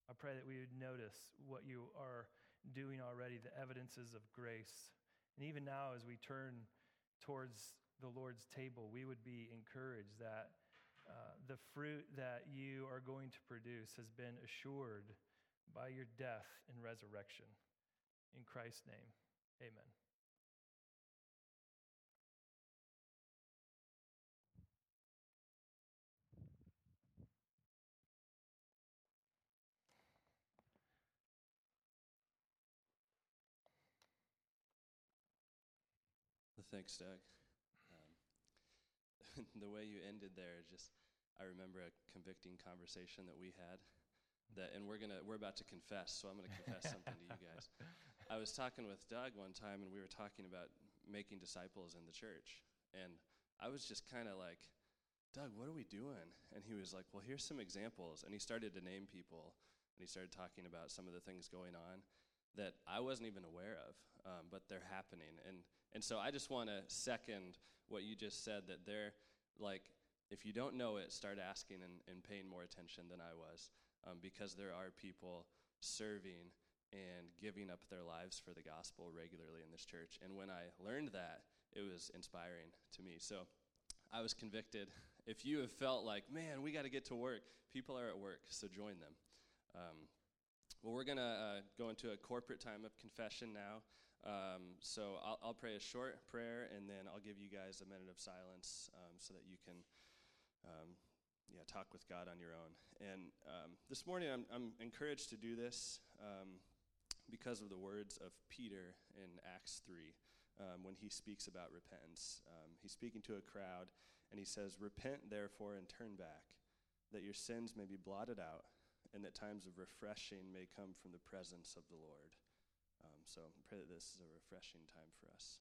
I 0.08 0.12
pray 0.18 0.34
that 0.34 0.46
we 0.46 0.58
would 0.58 0.74
notice 0.78 1.16
what 1.46 1.62
you 1.66 1.84
are 1.96 2.26
doing 2.74 3.00
already, 3.00 3.38
the 3.38 3.54
evidences 3.60 4.14
of 4.14 4.20
grace. 4.32 4.92
And 5.36 5.46
even 5.46 5.64
now, 5.64 5.96
as 5.96 6.04
we 6.04 6.16
turn 6.16 6.66
towards 7.20 7.76
the 8.00 8.08
Lord's 8.08 8.46
table, 8.54 8.88
we 8.92 9.04
would 9.04 9.22
be 9.24 9.48
encouraged 9.52 10.18
that 10.18 10.50
uh, 11.08 11.34
the 11.48 11.58
fruit 11.74 12.04
that 12.16 12.44
you 12.48 12.86
are 12.90 13.00
going 13.00 13.30
to 13.30 13.40
produce 13.48 13.96
has 13.96 14.10
been 14.10 14.36
assured 14.44 15.12
by 15.74 15.88
your 15.88 16.06
death 16.18 16.48
and 16.68 16.82
resurrection. 16.82 17.46
In 18.36 18.42
Christ's 18.44 18.86
name, 18.86 19.10
amen. 19.60 19.99
Thanks, 36.70 36.94
Doug. 36.96 37.18
Um, 37.90 39.44
the 39.62 39.68
way 39.68 39.82
you 39.82 39.98
ended 40.06 40.38
there, 40.38 40.62
just 40.70 40.94
I 41.42 41.50
remember 41.50 41.82
a 41.82 41.90
convicting 42.14 42.54
conversation 42.62 43.26
that 43.26 43.34
we 43.34 43.50
had. 43.58 43.82
That, 44.58 44.74
and 44.74 44.86
we're 44.86 44.98
gonna 44.98 45.22
we're 45.22 45.38
about 45.38 45.58
to 45.62 45.66
confess, 45.66 46.10
so 46.10 46.26
I'm 46.26 46.38
gonna 46.38 46.50
confess 46.50 46.90
something 46.90 47.14
to 47.14 47.26
you 47.26 47.38
guys. 47.50 47.70
I 48.30 48.38
was 48.38 48.50
talking 48.50 48.86
with 48.86 49.02
Doug 49.06 49.34
one 49.38 49.54
time, 49.54 49.82
and 49.82 49.90
we 49.90 50.02
were 50.02 50.10
talking 50.10 50.46
about 50.46 50.70
making 51.06 51.38
disciples 51.38 51.94
in 51.94 52.02
the 52.06 52.14
church, 52.14 52.62
and 52.94 53.14
I 53.62 53.70
was 53.70 53.86
just 53.86 54.06
kind 54.10 54.26
of 54.26 54.38
like, 54.38 54.58
Doug, 55.34 55.54
what 55.54 55.70
are 55.70 55.74
we 55.74 55.86
doing? 55.86 56.34
And 56.54 56.66
he 56.66 56.74
was 56.74 56.90
like, 56.90 57.06
Well, 57.14 57.22
here's 57.22 57.46
some 57.46 57.62
examples, 57.62 58.22
and 58.26 58.34
he 58.34 58.42
started 58.42 58.74
to 58.74 58.82
name 58.82 59.06
people, 59.06 59.54
and 59.94 60.02
he 60.02 60.10
started 60.10 60.34
talking 60.34 60.66
about 60.66 60.90
some 60.90 61.06
of 61.06 61.14
the 61.14 61.22
things 61.22 61.46
going 61.46 61.74
on 61.74 62.02
that 62.58 62.74
I 62.90 62.98
wasn't 62.98 63.30
even 63.30 63.46
aware 63.46 63.78
of, 63.86 63.94
um, 64.26 64.50
but 64.50 64.66
they're 64.66 64.86
happening, 64.90 65.38
and 65.46 65.62
and 65.94 66.02
so 66.02 66.18
I 66.18 66.30
just 66.30 66.50
want 66.50 66.68
to 66.68 66.82
second 66.86 67.58
what 67.88 68.02
you 68.04 68.14
just 68.14 68.44
said 68.44 68.62
that 68.68 68.86
they're 68.86 69.12
like, 69.58 69.82
if 70.30 70.46
you 70.46 70.52
don't 70.52 70.76
know 70.76 70.96
it, 70.96 71.12
start 71.12 71.38
asking 71.38 71.78
and, 71.82 72.00
and 72.08 72.22
paying 72.22 72.48
more 72.48 72.62
attention 72.62 73.04
than 73.10 73.20
I 73.20 73.34
was, 73.34 73.70
um, 74.06 74.18
because 74.22 74.54
there 74.54 74.72
are 74.72 74.90
people 74.96 75.46
serving 75.80 76.54
and 76.92 77.26
giving 77.40 77.70
up 77.70 77.80
their 77.90 78.02
lives 78.02 78.40
for 78.42 78.52
the 78.52 78.62
gospel 78.62 79.10
regularly 79.14 79.62
in 79.64 79.70
this 79.70 79.84
church. 79.84 80.18
And 80.22 80.36
when 80.36 80.50
I 80.50 80.70
learned 80.78 81.10
that, 81.12 81.42
it 81.72 81.82
was 81.82 82.10
inspiring 82.14 82.70
to 82.96 83.02
me. 83.02 83.16
So 83.18 83.46
I 84.12 84.22
was 84.22 84.34
convicted. 84.34 84.88
If 85.26 85.44
you 85.44 85.58
have 85.58 85.70
felt 85.70 86.04
like, 86.04 86.24
man, 86.32 86.62
we 86.62 86.72
got 86.72 86.82
to 86.82 86.90
get 86.90 87.04
to 87.06 87.14
work, 87.14 87.42
people 87.72 87.98
are 87.98 88.08
at 88.08 88.18
work, 88.18 88.40
so 88.48 88.66
join 88.66 88.98
them. 88.98 89.14
Um, 89.74 89.96
well, 90.82 90.94
we're 90.94 91.04
going 91.04 91.18
to 91.18 91.22
uh, 91.22 91.60
go 91.78 91.90
into 91.90 92.10
a 92.10 92.16
corporate 92.16 92.60
time 92.60 92.84
of 92.84 92.98
confession 92.98 93.52
now. 93.52 93.82
Um, 94.26 94.76
so 94.80 95.16
I'll, 95.24 95.38
I'll, 95.42 95.56
pray 95.56 95.76
a 95.76 95.80
short 95.80 96.20
prayer 96.28 96.68
and 96.76 96.84
then 96.84 97.08
I'll 97.08 97.24
give 97.24 97.40
you 97.40 97.48
guys 97.48 97.80
a 97.80 97.88
minute 97.88 98.12
of 98.12 98.20
silence 98.20 98.90
um, 98.92 99.16
so 99.16 99.32
that 99.32 99.48
you 99.48 99.56
can 99.64 99.80
um, 100.68 100.92
yeah, 101.48 101.64
talk 101.64 101.88
with 101.92 102.04
God 102.04 102.28
on 102.28 102.36
your 102.36 102.52
own. 102.52 102.76
And 103.00 103.32
um, 103.48 103.80
this 103.88 104.06
morning 104.06 104.28
I'm, 104.28 104.44
I'm, 104.52 104.76
encouraged 104.76 105.30
to 105.30 105.36
do 105.40 105.56
this 105.56 106.00
um, 106.20 106.60
because 107.30 107.62
of 107.62 107.70
the 107.70 107.80
words 107.80 108.18
of 108.20 108.36
Peter 108.50 108.92
in 109.16 109.40
Acts 109.56 109.80
3 109.86 110.12
when 110.82 110.92
he 111.00 111.08
speaks 111.08 111.48
about 111.48 111.72
repentance. 111.72 112.42
he's 112.82 112.92
speaking 112.92 113.22
to 113.24 113.40
a 113.40 113.40
crowd 113.40 113.88
and 114.30 114.38
he 114.38 114.44
says, 114.44 114.76
Repent 114.78 115.30
therefore 115.30 115.76
and 115.76 115.88
turn 115.88 116.16
back, 116.20 116.52
that 117.12 117.22
your 117.22 117.32
sins 117.32 117.72
may 117.74 117.86
be 117.86 117.96
blotted 117.96 118.38
out 118.38 118.68
and 119.14 119.24
that 119.24 119.34
times 119.34 119.66
of 119.66 119.78
refreshing 119.78 120.52
may 120.52 120.66
come 120.76 120.94
from 121.00 121.12
the 121.12 121.24
presence 121.24 121.74
of 121.76 121.82
the 121.90 121.98
Lord. 121.98 122.36
So 123.30 123.42
pray 123.68 123.78
that 123.78 123.88
this 123.88 124.10
is 124.10 124.18
a 124.18 124.34
refreshing 124.34 124.80
time 124.92 125.14
for 125.22 125.30
us. 125.30 125.58